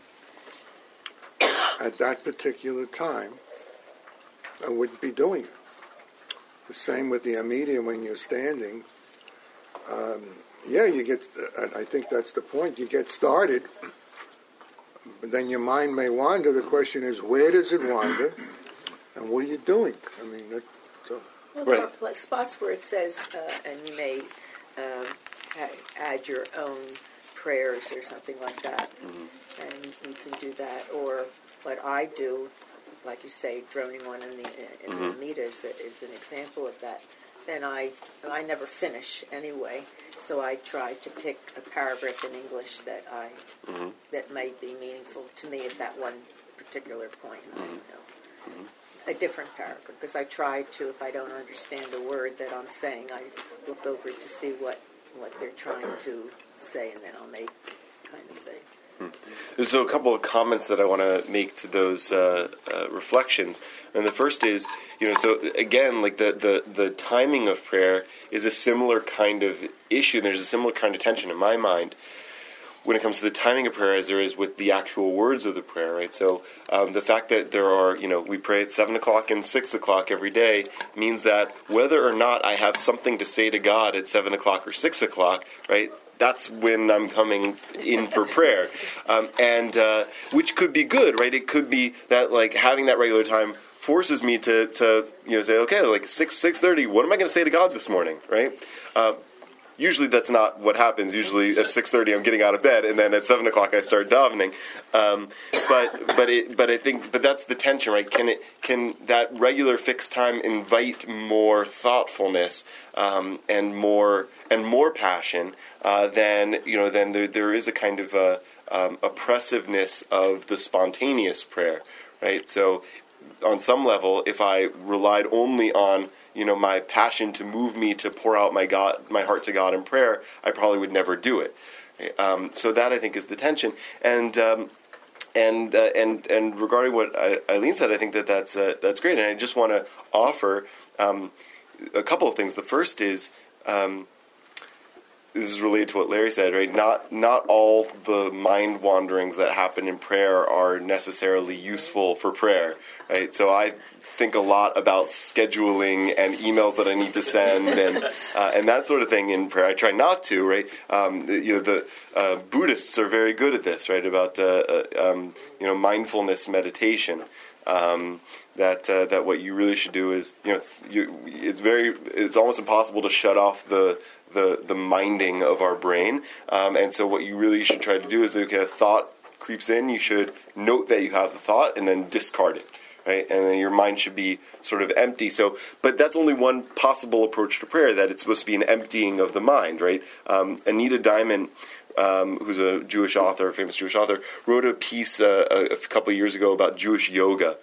at 1.79 1.97
that 1.97 2.23
particular 2.23 2.85
time, 2.85 3.33
I 4.65 4.69
wouldn't 4.69 5.01
be 5.01 5.11
doing 5.11 5.43
it. 5.43 5.53
The 6.67 6.73
same 6.73 7.09
with 7.09 7.23
the 7.23 7.37
Amida 7.37 7.81
when 7.81 8.03
you're 8.03 8.15
standing. 8.15 8.83
Um, 9.91 10.21
yeah, 10.67 10.85
you 10.85 11.03
get, 11.03 11.27
I 11.75 11.83
think 11.83 12.09
that's 12.09 12.31
the 12.31 12.41
point. 12.41 12.79
You 12.79 12.87
get 12.87 13.09
started, 13.09 13.63
but 15.19 15.31
then 15.31 15.49
your 15.49 15.59
mind 15.59 15.95
may 15.95 16.09
wander. 16.09 16.53
The 16.53 16.61
question 16.61 17.03
is, 17.03 17.21
where 17.21 17.51
does 17.51 17.73
it 17.73 17.89
wander? 17.89 18.33
And 19.15 19.29
what 19.29 19.43
are 19.43 19.47
you 19.47 19.57
doing? 19.57 19.95
I 20.21 20.25
mean, 20.25 20.49
that, 20.49 20.63
so. 21.07 21.21
Well, 21.55 21.65
there 21.65 22.09
are 22.09 22.13
spots 22.13 22.59
where 22.61 22.71
it 22.71 22.83
says, 22.83 23.19
uh, 23.35 23.69
and 23.69 23.77
you 23.87 23.95
may 23.95 24.21
um, 24.77 25.05
add 25.99 26.27
your 26.27 26.45
own 26.57 26.79
prayers 27.35 27.91
or 27.93 28.01
something 28.01 28.35
like 28.41 28.61
that, 28.63 28.89
and 29.03 29.85
you 30.07 30.13
can 30.13 30.39
do 30.39 30.53
that. 30.53 30.89
Or 30.95 31.25
what 31.63 31.83
I 31.83 32.05
do, 32.05 32.49
like 33.05 33.23
you 33.23 33.29
say, 33.29 33.63
droning 33.71 34.05
on 34.07 34.21
in 34.23 34.31
the 34.31 34.85
in 34.85 34.95
the 34.97 35.09
Amida 35.09 35.43
is, 35.43 35.63
is 35.63 36.01
an 36.01 36.13
example 36.15 36.65
of 36.65 36.79
that. 36.79 37.01
Then 37.45 37.63
I 37.63 37.91
I 38.29 38.41
never 38.43 38.65
finish 38.65 39.23
anyway, 39.31 39.83
so 40.17 40.41
I 40.41 40.55
try 40.55 40.93
to 40.93 41.09
pick 41.09 41.39
a 41.57 41.62
paragraph 41.62 42.23
in 42.23 42.33
English 42.33 42.79
that 42.81 43.05
I 43.12 43.29
mm-hmm. 43.69 43.89
that 44.12 44.33
might 44.33 44.59
be 44.62 44.73
meaningful 44.79 45.25
to 45.35 45.50
me 45.50 45.65
at 45.65 45.77
that 45.77 46.00
one 46.00 46.13
particular 46.57 47.09
point. 47.21 47.43
I 47.53 47.57
don't 47.57 47.71
know. 47.73 48.03
Mm-hmm. 48.50 49.09
A 49.09 49.13
different 49.13 49.53
paragraph 49.55 49.88
because 49.88 50.15
I 50.15 50.23
try 50.23 50.63
to, 50.63 50.89
if 50.89 51.01
I 51.01 51.12
don't 51.12 51.31
understand 51.31 51.88
a 51.93 52.01
word 52.01 52.38
that 52.38 52.53
I'm 52.53 52.69
saying, 52.69 53.07
I 53.13 53.23
look 53.67 53.85
over 53.85 54.09
to 54.09 54.29
see 54.29 54.51
what, 54.51 54.79
what 55.17 55.33
they're 55.41 55.51
trying 55.51 55.97
to 56.00 56.29
say, 56.55 56.91
and 56.91 57.00
then 57.00 57.12
I'll 57.21 57.27
make 57.27 57.50
So 59.62 59.86
a 59.86 59.89
couple 59.89 60.13
of 60.15 60.22
comments 60.22 60.67
that 60.67 60.79
I 60.79 60.86
want 60.86 61.01
to 61.01 61.32
make 61.32 61.55
to 61.58 61.67
those 61.67 62.12
uh, 62.12 62.48
uh, 62.74 62.89
reflections, 62.89 63.62
and 63.93 64.05
the 64.05 64.12
first 64.12 64.43
is, 64.43 64.65
you 65.00 65.08
know, 65.08 65.13
so 65.13 65.39
again, 65.55 66.01
like 66.01 66.17
the, 66.17 66.32
the 66.34 66.63
the 66.72 66.89
timing 66.89 67.48
of 67.48 67.63
prayer 67.63 68.05
is 68.32 68.46
a 68.46 68.51
similar 68.51 69.00
kind 69.00 69.43
of 69.43 69.62
issue. 69.89 70.22
There's 70.22 70.39
a 70.39 70.46
similar 70.46 70.72
kind 70.72 70.96
of 70.96 71.01
tension 71.01 71.29
in 71.29 71.38
my 71.38 71.55
mind 71.55 71.96
when 72.84 72.98
it 72.98 73.01
comes 73.01 73.20
to 73.20 73.24
the 73.24 73.32
timing 73.32 73.67
of 73.67 73.74
prayer 73.74 73.96
as 73.96 74.08
there 74.08 74.20
is 74.20 74.36
with 74.36 74.58
the 74.58 74.72
actual 74.72 75.13
words 75.13 75.46
of 75.46 75.55
the 75.55 75.62
prayer, 75.62 75.96
right? 75.96 76.13
So 76.13 76.43
um, 76.70 76.93
the 76.93 77.01
fact 77.01 77.29
that 77.29 77.51
there 77.51 77.70
are, 77.70 77.96
you 77.96 78.08
know, 78.08 78.22
we 78.22 78.38
pray 78.38 78.62
at 78.62 78.72
seven 78.72 78.96
o'clock 78.96 79.32
and 79.32 79.46
six 79.46 79.74
o'clock 79.74 80.12
every 80.12 80.32
day 80.32 80.65
means 80.96 81.24
that 81.24 81.51
whether 81.70 82.08
or 82.08 82.13
not 82.13 82.43
I 82.43 82.55
have 82.55 82.75
something 82.77 83.17
to 83.20 83.25
say 83.25 83.50
to 83.50 83.60
God 83.60 83.96
at 83.96 84.08
seven 84.08 84.34
o'clock 84.34 84.67
or 84.67 84.74
six 84.74 85.01
o'clock, 85.01 85.46
right? 85.70 85.91
That's 86.20 86.50
when 86.50 86.89
I'm 86.91 87.10
coming 87.10 87.58
in 87.79 88.08
for 88.08 88.25
prayer, 88.25 88.70
um, 89.10 89.29
and 89.39 89.75
uh, 89.75 90.05
which 90.32 90.55
could 90.55 90.72
be 90.72 90.84
good, 90.84 91.20
right? 91.20 91.34
It 91.34 91.48
could 91.48 91.70
be 91.70 91.96
that 92.10 92.32
like 92.32 92.53
having 92.53 92.86
that 92.86 92.98
regular 92.98 93.24
time 93.24 93.55
forces 93.77 94.24
me 94.24 94.38
to 94.38 94.67
to 94.67 95.05
you 95.25 95.38
know 95.38 95.43
say, 95.43 95.58
okay, 95.58 95.82
like 95.82 96.08
six 96.08 96.38
six 96.38 96.60
thirty, 96.60 96.86
what 96.86 97.03
am 97.03 97.12
I 97.12 97.17
going 97.17 97.27
to 97.27 97.34
say 97.34 97.43
to 97.43 97.50
God 97.50 97.72
this 97.72 97.89
morning, 97.89 98.17
right? 98.29 98.53
Uh, 98.96 99.13
usually 99.77 100.07
that's 100.07 100.29
not 100.29 100.59
what 100.59 100.75
happens. 100.75 101.13
Usually 101.13 101.57
at 101.57 101.67
six 101.67 101.89
thirty, 101.89 102.13
I'm 102.13 102.23
getting 102.23 102.41
out 102.41 102.55
of 102.55 102.61
bed, 102.61 102.85
and 102.85 102.97
then 102.97 103.13
at 103.13 103.25
seven 103.25 103.47
o'clock, 103.47 103.73
I 103.73 103.81
start 103.81 104.09
davening. 104.09 104.53
Um, 104.93 105.29
but 105.67 106.15
but 106.15 106.29
it, 106.29 106.55
but 106.55 106.69
I 106.69 106.77
think 106.77 107.11
but 107.11 107.21
that's 107.21 107.45
the 107.45 107.55
tension, 107.55 107.93
right? 107.93 108.09
Can 108.09 108.29
it 108.29 108.41
can 108.61 108.95
that 109.07 109.37
regular 109.37 109.77
fixed 109.77 110.11
time 110.11 110.39
invite 110.41 111.07
more 111.07 111.65
thoughtfulness 111.65 112.63
um, 112.95 113.39
and 113.49 113.75
more 113.75 114.27
and 114.49 114.65
more 114.65 114.91
passion 114.91 115.55
uh, 115.81 116.07
than 116.07 116.57
you 116.65 116.77
know? 116.77 116.89
Then 116.89 117.11
there 117.11 117.27
there 117.27 117.53
is 117.53 117.67
a 117.67 117.71
kind 117.71 117.99
of 117.99 118.13
a, 118.13 118.39
um, 118.71 118.97
oppressiveness 119.01 120.03
of 120.11 120.47
the 120.47 120.57
spontaneous 120.57 121.43
prayer, 121.43 121.81
right? 122.21 122.49
So 122.49 122.83
on 123.45 123.59
some 123.59 123.85
level, 123.85 124.23
if 124.25 124.41
I 124.41 124.63
relied 124.63 125.25
only 125.31 125.71
on 125.71 126.09
you 126.33 126.45
know 126.45 126.55
my 126.55 126.79
passion 126.79 127.33
to 127.33 127.43
move 127.43 127.75
me 127.75 127.93
to 127.95 128.09
pour 128.09 128.37
out 128.37 128.53
my 128.53 128.65
God, 128.65 129.09
my 129.09 129.23
heart 129.23 129.43
to 129.43 129.51
God 129.51 129.73
in 129.73 129.83
prayer, 129.83 130.21
I 130.43 130.51
probably 130.51 130.79
would 130.79 130.91
never 130.91 131.15
do 131.15 131.39
it. 131.39 131.55
Um, 132.17 132.51
so 132.53 132.71
that 132.71 132.91
I 132.91 132.97
think 132.97 133.15
is 133.15 133.27
the 133.27 133.35
tension, 133.35 133.73
and 134.01 134.37
um, 134.37 134.69
and 135.35 135.73
uh, 135.75 135.89
and 135.95 136.25
and 136.27 136.59
regarding 136.59 136.93
what 136.93 137.15
Eileen 137.49 137.75
said, 137.75 137.91
I 137.91 137.97
think 137.97 138.13
that 138.13 138.27
that's 138.27 138.55
uh, 138.55 138.75
that's 138.81 138.99
great, 138.99 139.17
and 139.17 139.27
I 139.27 139.33
just 139.33 139.55
want 139.55 139.71
to 139.71 139.85
offer 140.11 140.67
um, 140.99 141.31
a 141.93 142.03
couple 142.03 142.27
of 142.27 142.35
things. 142.35 142.55
The 142.55 142.63
first 142.63 143.01
is. 143.01 143.31
Um, 143.65 144.07
this 145.33 145.51
is 145.51 145.61
related 145.61 145.89
to 145.89 145.97
what 145.97 146.09
Larry 146.09 146.31
said, 146.31 146.53
right? 146.53 146.73
Not 146.73 147.11
not 147.11 147.45
all 147.47 147.87
the 148.05 148.29
mind 148.31 148.81
wanderings 148.81 149.37
that 149.37 149.51
happen 149.51 149.87
in 149.87 149.97
prayer 149.97 150.47
are 150.47 150.79
necessarily 150.79 151.55
useful 151.55 152.15
for 152.15 152.31
prayer, 152.31 152.75
right? 153.09 153.33
So 153.33 153.49
I 153.49 153.73
think 154.17 154.35
a 154.35 154.39
lot 154.39 154.77
about 154.77 155.07
scheduling 155.07 156.13
and 156.15 156.35
emails 156.35 156.77
that 156.77 156.87
I 156.87 156.93
need 156.93 157.15
to 157.15 157.23
send 157.23 157.67
and 157.67 158.03
uh, 158.35 158.51
and 158.53 158.67
that 158.69 158.87
sort 158.87 159.01
of 159.01 159.09
thing 159.09 159.29
in 159.29 159.49
prayer. 159.49 159.65
I 159.65 159.73
try 159.73 159.91
not 159.91 160.23
to, 160.25 160.47
right? 160.47 160.67
Um, 160.89 161.27
you 161.27 161.55
know, 161.55 161.61
the 161.61 161.87
uh, 162.15 162.35
Buddhists 162.35 162.97
are 162.99 163.07
very 163.07 163.33
good 163.33 163.55
at 163.55 163.63
this, 163.63 163.89
right? 163.89 164.05
About 164.05 164.37
uh, 164.37 164.43
uh 164.43 165.11
um, 165.11 165.33
you 165.59 165.65
know 165.65 165.75
mindfulness 165.75 166.47
meditation. 166.47 167.23
Um, 167.65 168.19
that 168.55 168.87
uh, 168.89 169.05
that 169.05 169.25
what 169.25 169.39
you 169.39 169.55
really 169.55 169.75
should 169.75 169.93
do 169.93 170.11
is 170.11 170.33
you 170.43 170.53
know 170.53 170.61
you, 170.89 171.19
it's 171.25 171.59
very 171.59 171.95
it's 172.13 172.37
almost 172.37 172.59
impossible 172.59 173.01
to 173.01 173.09
shut 173.09 173.37
off 173.37 173.67
the 173.67 173.99
the 174.33 174.59
the 174.65 174.75
minding 174.75 175.43
of 175.43 175.61
our 175.61 175.75
brain, 175.75 176.21
um, 176.49 176.75
and 176.75 176.93
so 176.93 177.07
what 177.07 177.23
you 177.23 177.37
really 177.37 177.63
should 177.63 177.81
try 177.81 177.97
to 177.97 178.07
do 178.07 178.23
is 178.23 178.35
okay, 178.35 178.57
a 178.57 178.65
thought 178.65 179.09
creeps 179.39 179.69
in, 179.69 179.89
you 179.89 179.99
should 179.99 180.33
note 180.55 180.89
that 180.89 181.01
you 181.01 181.11
have 181.11 181.33
the 181.33 181.39
thought 181.39 181.77
and 181.77 181.87
then 181.87 182.09
discard 182.09 182.57
it. 182.57 182.67
Right, 183.05 183.29
and 183.29 183.45
then 183.45 183.57
your 183.57 183.69
mind 183.69 183.99
should 183.99 184.15
be 184.15 184.39
sort 184.61 184.81
of 184.81 184.89
empty. 184.95 185.29
So, 185.29 185.57
but 185.81 185.97
that's 185.97 186.15
only 186.15 186.33
one 186.33 186.63
possible 186.63 187.25
approach 187.25 187.59
to 187.59 187.65
prayer. 187.65 187.93
That 187.93 188.09
it's 188.09 188.21
supposed 188.21 188.39
to 188.41 188.45
be 188.45 188.55
an 188.55 188.63
emptying 188.63 189.19
of 189.19 189.33
the 189.33 189.41
mind. 189.41 189.81
Right, 189.81 190.01
um, 190.25 190.61
Anita 190.65 190.97
Diamant 190.97 191.49
um, 191.97 192.37
who's 192.37 192.59
a 192.59 192.83
Jewish 192.83 193.15
author, 193.15 193.49
a 193.49 193.53
famous 193.53 193.75
Jewish 193.75 193.95
author, 193.95 194.19
wrote 194.45 194.65
a 194.65 194.73
piece 194.73 195.19
uh, 195.19 195.45
a, 195.49 195.65
a 195.73 195.77
couple 195.77 196.13
years 196.13 196.35
ago 196.35 196.53
about 196.53 196.77
Jewish 196.77 197.09
yoga. 197.09 197.57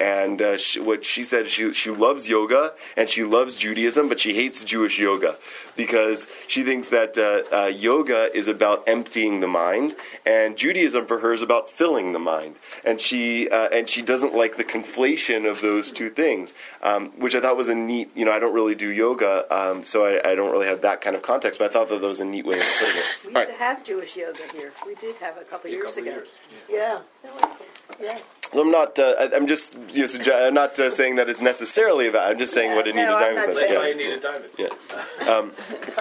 And 0.00 0.40
uh, 0.40 0.56
she, 0.56 0.80
what 0.80 1.04
she 1.04 1.22
said, 1.22 1.48
she 1.48 1.72
she 1.74 1.90
loves 1.90 2.28
yoga 2.28 2.72
and 2.96 3.08
she 3.08 3.24
loves 3.24 3.56
Judaism, 3.56 4.08
but 4.08 4.20
she 4.20 4.34
hates 4.34 4.64
Jewish 4.64 4.98
yoga 4.98 5.36
because 5.76 6.28
she 6.48 6.62
thinks 6.62 6.88
that 6.88 7.16
uh, 7.16 7.42
uh, 7.54 7.66
yoga 7.66 8.34
is 8.36 8.48
about 8.48 8.88
emptying 8.88 9.40
the 9.40 9.46
mind, 9.46 9.94
and 10.26 10.56
Judaism 10.56 11.06
for 11.06 11.20
her 11.20 11.32
is 11.32 11.42
about 11.42 11.70
filling 11.70 12.12
the 12.12 12.18
mind. 12.18 12.58
And 12.84 13.00
she 13.00 13.48
uh, 13.50 13.68
and 13.68 13.88
she 13.88 14.02
doesn't 14.02 14.34
like 14.34 14.56
the 14.56 14.64
conflation 14.64 15.48
of 15.48 15.60
those 15.60 15.90
two 15.92 16.10
things, 16.10 16.54
um, 16.82 17.10
which 17.18 17.34
I 17.34 17.40
thought 17.40 17.56
was 17.56 17.68
a 17.68 17.74
neat. 17.74 18.10
You 18.14 18.24
know, 18.24 18.32
I 18.32 18.38
don't 18.38 18.54
really 18.54 18.74
do 18.74 18.88
yoga, 18.88 19.46
um, 19.54 19.84
so 19.84 20.04
I, 20.06 20.32
I, 20.32 20.34
don't 20.34 20.50
really 20.50 20.66
have 20.66 20.80
that 20.82 21.00
kind 21.00 21.14
of 21.14 21.22
context. 21.22 21.58
But 21.58 21.70
I 21.70 21.72
thought 21.72 21.88
that, 21.90 22.00
that 22.00 22.08
was 22.08 22.20
a 22.20 22.24
neat 22.24 22.46
way 22.46 22.60
of 22.60 22.66
putting 22.78 22.96
it. 22.96 23.04
We 23.24 23.28
used 23.28 23.36
right. 23.36 23.48
to 23.48 23.54
have 23.54 23.84
Jewish 23.84 24.16
yoga 24.16 24.42
here. 24.52 24.72
We 24.86 24.94
did 24.94 25.16
have 25.16 25.36
a 25.36 25.44
couple 25.44 25.70
Yeah, 25.70 25.76
years 25.76 25.94
couple 25.94 26.02
ago. 26.02 26.10
years. 26.12 26.28
Yeah. 26.68 26.76
Yeah. 26.76 26.98
So 28.52 28.60
I'm 28.60 28.70
not. 28.70 28.98
Uh, 28.98 29.14
I'm 29.34 29.46
just. 29.46 29.74
You 29.90 30.06
know, 30.06 30.46
I'm 30.46 30.54
not 30.54 30.78
uh, 30.78 30.90
saying 30.90 31.16
that 31.16 31.30
it's 31.30 31.40
necessarily 31.40 32.06
about. 32.08 32.30
I'm 32.30 32.38
just 32.38 32.52
saying 32.52 32.74
what 32.76 32.86
Anita 32.86 33.06
No, 33.06 33.16
Diamant 33.16 33.44
said. 33.46 33.54
Led 33.56 33.70
Yeah. 33.70 33.78
by 33.78 33.86
Anita 33.88 34.28
Diamant. 34.28 35.22
Yeah. 35.22 35.32
Um, 35.32 35.52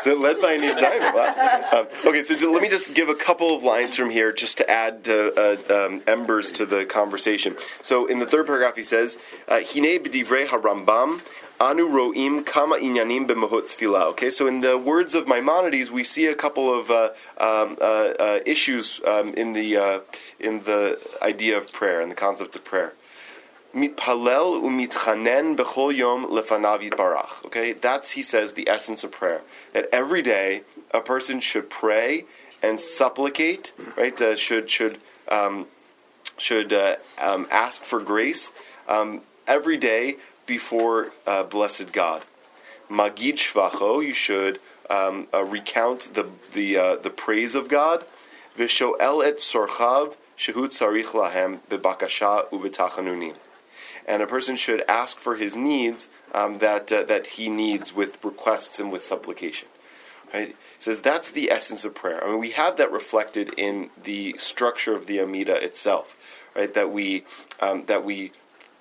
so 0.02 0.16
led 0.16 0.42
by 0.42 0.54
a 0.54 0.58
Anita 0.58 0.82
Diamant. 0.82 1.14
Wow. 1.14 1.80
Um, 1.82 1.88
okay, 2.10 2.24
so 2.24 2.34
let 2.52 2.62
me 2.62 2.68
just 2.70 2.94
give 2.94 3.08
a 3.08 3.16
couple 3.16 3.56
of 3.56 3.64
lines 3.64 3.96
from 3.96 4.10
here 4.10 4.34
just 4.34 4.58
to 4.58 4.70
add 4.70 5.08
uh, 5.08 5.32
uh, 5.38 5.58
um, 5.88 6.02
embers 6.08 6.52
to 6.54 6.66
the 6.66 6.84
conversation. 6.84 7.56
So 7.82 8.06
in 8.06 8.20
the 8.20 8.26
third 8.26 8.48
paragraph, 8.48 8.76
he 8.76 8.84
says, 8.84 9.18
uh, 9.48 9.62
"Hine 9.62 10.04
b'divrei 10.04 10.48
harambam." 10.48 11.22
Anu 11.62 11.88
ro'im 11.88 12.44
kama 12.44 12.78
inyanim 12.78 13.28
b'mahot 13.28 13.66
tefillah. 13.70 14.06
Okay, 14.06 14.32
so 14.32 14.48
in 14.48 14.62
the 14.62 14.80
words 14.80 15.14
of 15.14 15.28
Maimonides, 15.28 15.92
we 15.92 16.04
see 16.04 16.26
a 16.26 16.34
couple 16.34 16.74
of 16.74 16.90
uh, 16.90 17.10
um, 17.38 17.78
uh, 17.80 17.84
uh, 17.84 18.40
issues 18.48 19.00
um, 19.06 19.36
in 19.36 19.54
the 19.54 19.78
uh, 19.78 20.00
in 20.40 20.64
the 20.64 21.00
idea 21.22 21.56
of 21.56 21.72
prayer 21.72 22.02
and 22.02 22.10
the 22.10 22.16
concept 22.16 22.56
of 22.56 22.66
prayer. 22.66 22.94
Mitpalel 23.76 24.60
umitchanen 24.64 25.56
b'chol 25.56 25.96
yom 25.96 26.26
lefanav 26.26 26.82
yitbarach. 26.82 27.46
Okay, 27.46 27.74
that's 27.74 28.12
he 28.12 28.24
says 28.24 28.56
the 28.56 28.68
essence 28.68 29.04
of 29.04 29.12
prayer. 29.12 29.42
That 29.74 29.88
every 29.94 30.24
day 30.24 30.64
a 30.90 31.00
person 31.00 31.40
should 31.40 31.70
pray 31.70 32.26
and 32.64 32.82
supplicate. 32.82 33.72
Right, 33.96 34.20
uh, 34.20 34.36
should 34.36 34.72
should 34.72 34.98
um, 35.30 35.68
should 36.38 36.74
uh, 36.74 36.96
um, 37.20 37.48
ask 37.52 37.84
for 37.84 38.00
grace 38.00 38.52
um, 38.88 39.22
every 39.46 39.78
day 39.78 40.18
before 40.58 41.12
uh, 41.26 41.44
blessed 41.44 41.94
God. 41.94 42.24
Magid 42.90 43.38
shvacho, 43.46 44.06
you 44.06 44.14
should 44.14 44.60
um, 44.90 45.28
uh, 45.34 45.46
recount 45.46 46.14
the 46.14 46.26
the 46.54 46.68
uh, 46.76 46.96
the 46.98 47.10
praise 47.10 47.56
of 47.56 47.70
God. 47.70 48.04
Vishoel 48.58 49.26
et 49.26 49.38
sorchav 49.38 50.16
shehu 50.38 50.64
tzarich 50.76 51.12
lahem 51.20 51.60
bebakasha 51.70 52.50
ubetachanunim 52.50 53.38
and 54.06 54.22
a 54.22 54.28
person 54.28 54.58
should 54.58 54.84
ask 54.90 55.18
for 55.18 55.38
his 55.38 55.56
needs 55.56 56.10
um, 56.34 56.58
that 56.60 56.92
uh, 56.92 57.04
that 57.04 57.28
he 57.36 57.48
needs 57.48 57.96
with 57.96 58.22
requests 58.26 58.78
and 58.78 58.92
with 58.92 59.04
supplication. 59.04 59.70
Right? 60.34 60.50
It 60.50 60.56
says 60.80 61.00
that's 61.02 61.32
the 61.32 61.50
essence 61.50 61.86
of 61.86 61.96
prayer. 61.96 62.22
I 62.22 62.28
mean, 62.30 62.40
we 62.40 62.52
have 62.52 62.76
that 62.76 62.92
reflected 62.92 63.54
in 63.58 63.90
the 64.04 64.36
structure 64.38 64.96
of 64.96 65.06
the 65.06 65.22
Amida 65.22 65.56
itself, 65.64 66.18
right? 66.56 66.74
That 66.74 66.92
we 66.92 67.24
um, 67.62 67.86
that 67.86 68.04
we 68.04 68.32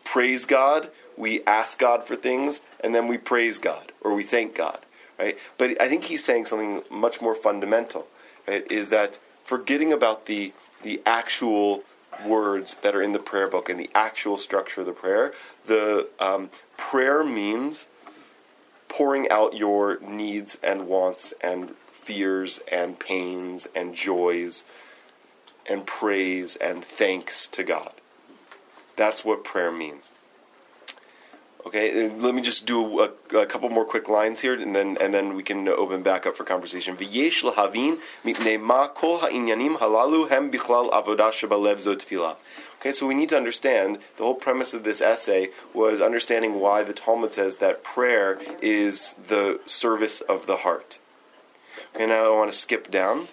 praise 0.04 0.44
God, 0.44 0.90
we 1.20 1.44
ask 1.44 1.78
God 1.78 2.04
for 2.04 2.16
things, 2.16 2.62
and 2.82 2.94
then 2.94 3.06
we 3.06 3.18
praise 3.18 3.58
God 3.58 3.92
or 4.00 4.14
we 4.14 4.24
thank 4.24 4.54
God, 4.54 4.78
right? 5.18 5.38
But 5.58 5.80
I 5.80 5.88
think 5.88 6.04
he's 6.04 6.24
saying 6.24 6.46
something 6.46 6.82
much 6.90 7.20
more 7.20 7.34
fundamental, 7.34 8.08
right? 8.48 8.70
Is 8.70 8.88
that 8.88 9.18
forgetting 9.44 9.92
about 9.92 10.26
the 10.26 10.52
the 10.82 11.02
actual 11.04 11.84
words 12.24 12.76
that 12.82 12.94
are 12.94 13.02
in 13.02 13.12
the 13.12 13.18
prayer 13.18 13.48
book 13.48 13.68
and 13.68 13.78
the 13.78 13.90
actual 13.94 14.36
structure 14.36 14.80
of 14.80 14.86
the 14.86 14.92
prayer. 14.92 15.32
The 15.66 16.08
um, 16.18 16.50
prayer 16.76 17.22
means 17.24 17.86
pouring 18.88 19.30
out 19.30 19.54
your 19.54 19.98
needs 20.00 20.58
and 20.62 20.88
wants 20.88 21.32
and 21.40 21.74
fears 21.92 22.60
and 22.70 22.98
pains 22.98 23.68
and 23.74 23.94
joys 23.94 24.64
and 25.66 25.86
praise 25.86 26.56
and 26.56 26.84
thanks 26.84 27.46
to 27.48 27.62
God. 27.62 27.92
That's 28.96 29.24
what 29.24 29.44
prayer 29.44 29.70
means. 29.70 30.10
Okay, 31.66 32.06
uh, 32.06 32.14
let 32.14 32.34
me 32.34 32.40
just 32.40 32.64
do 32.64 33.00
a, 33.00 33.10
a 33.36 33.46
couple 33.46 33.68
more 33.68 33.84
quick 33.84 34.08
lines 34.08 34.40
here, 34.40 34.54
and 34.54 34.74
then 34.74 34.96
and 35.00 35.12
then 35.12 35.34
we 35.34 35.42
can 35.42 35.68
open 35.68 36.02
back 36.02 36.26
up 36.26 36.36
for 36.36 36.44
conversation. 36.44 36.96
V'yesh 36.96 37.42
lahavin 37.42 37.98
mipnei 38.24 38.60
ma 38.60 38.88
kol 38.88 39.18
ha'inyanim 39.18 39.78
halalu 39.78 40.28
hem 40.30 40.50
bichlal 40.50 40.90
avodah 40.90 41.30
shebalev 41.30 41.82
tefillah. 41.82 42.36
Okay, 42.80 42.92
so 42.92 43.06
we 43.06 43.14
need 43.14 43.28
to 43.28 43.36
understand 43.36 43.98
the 44.16 44.22
whole 44.22 44.34
premise 44.34 44.72
of 44.72 44.84
this 44.84 45.02
essay 45.02 45.50
was 45.74 46.00
understanding 46.00 46.60
why 46.60 46.82
the 46.82 46.94
Talmud 46.94 47.34
says 47.34 47.58
that 47.58 47.84
prayer 47.84 48.38
is 48.62 49.14
the 49.28 49.60
service 49.66 50.22
of 50.22 50.46
the 50.46 50.58
heart. 50.58 50.98
Okay, 51.94 52.06
now 52.06 52.32
I 52.32 52.36
want 52.36 52.50
to 52.50 52.58
skip 52.58 52.90
down 52.90 53.28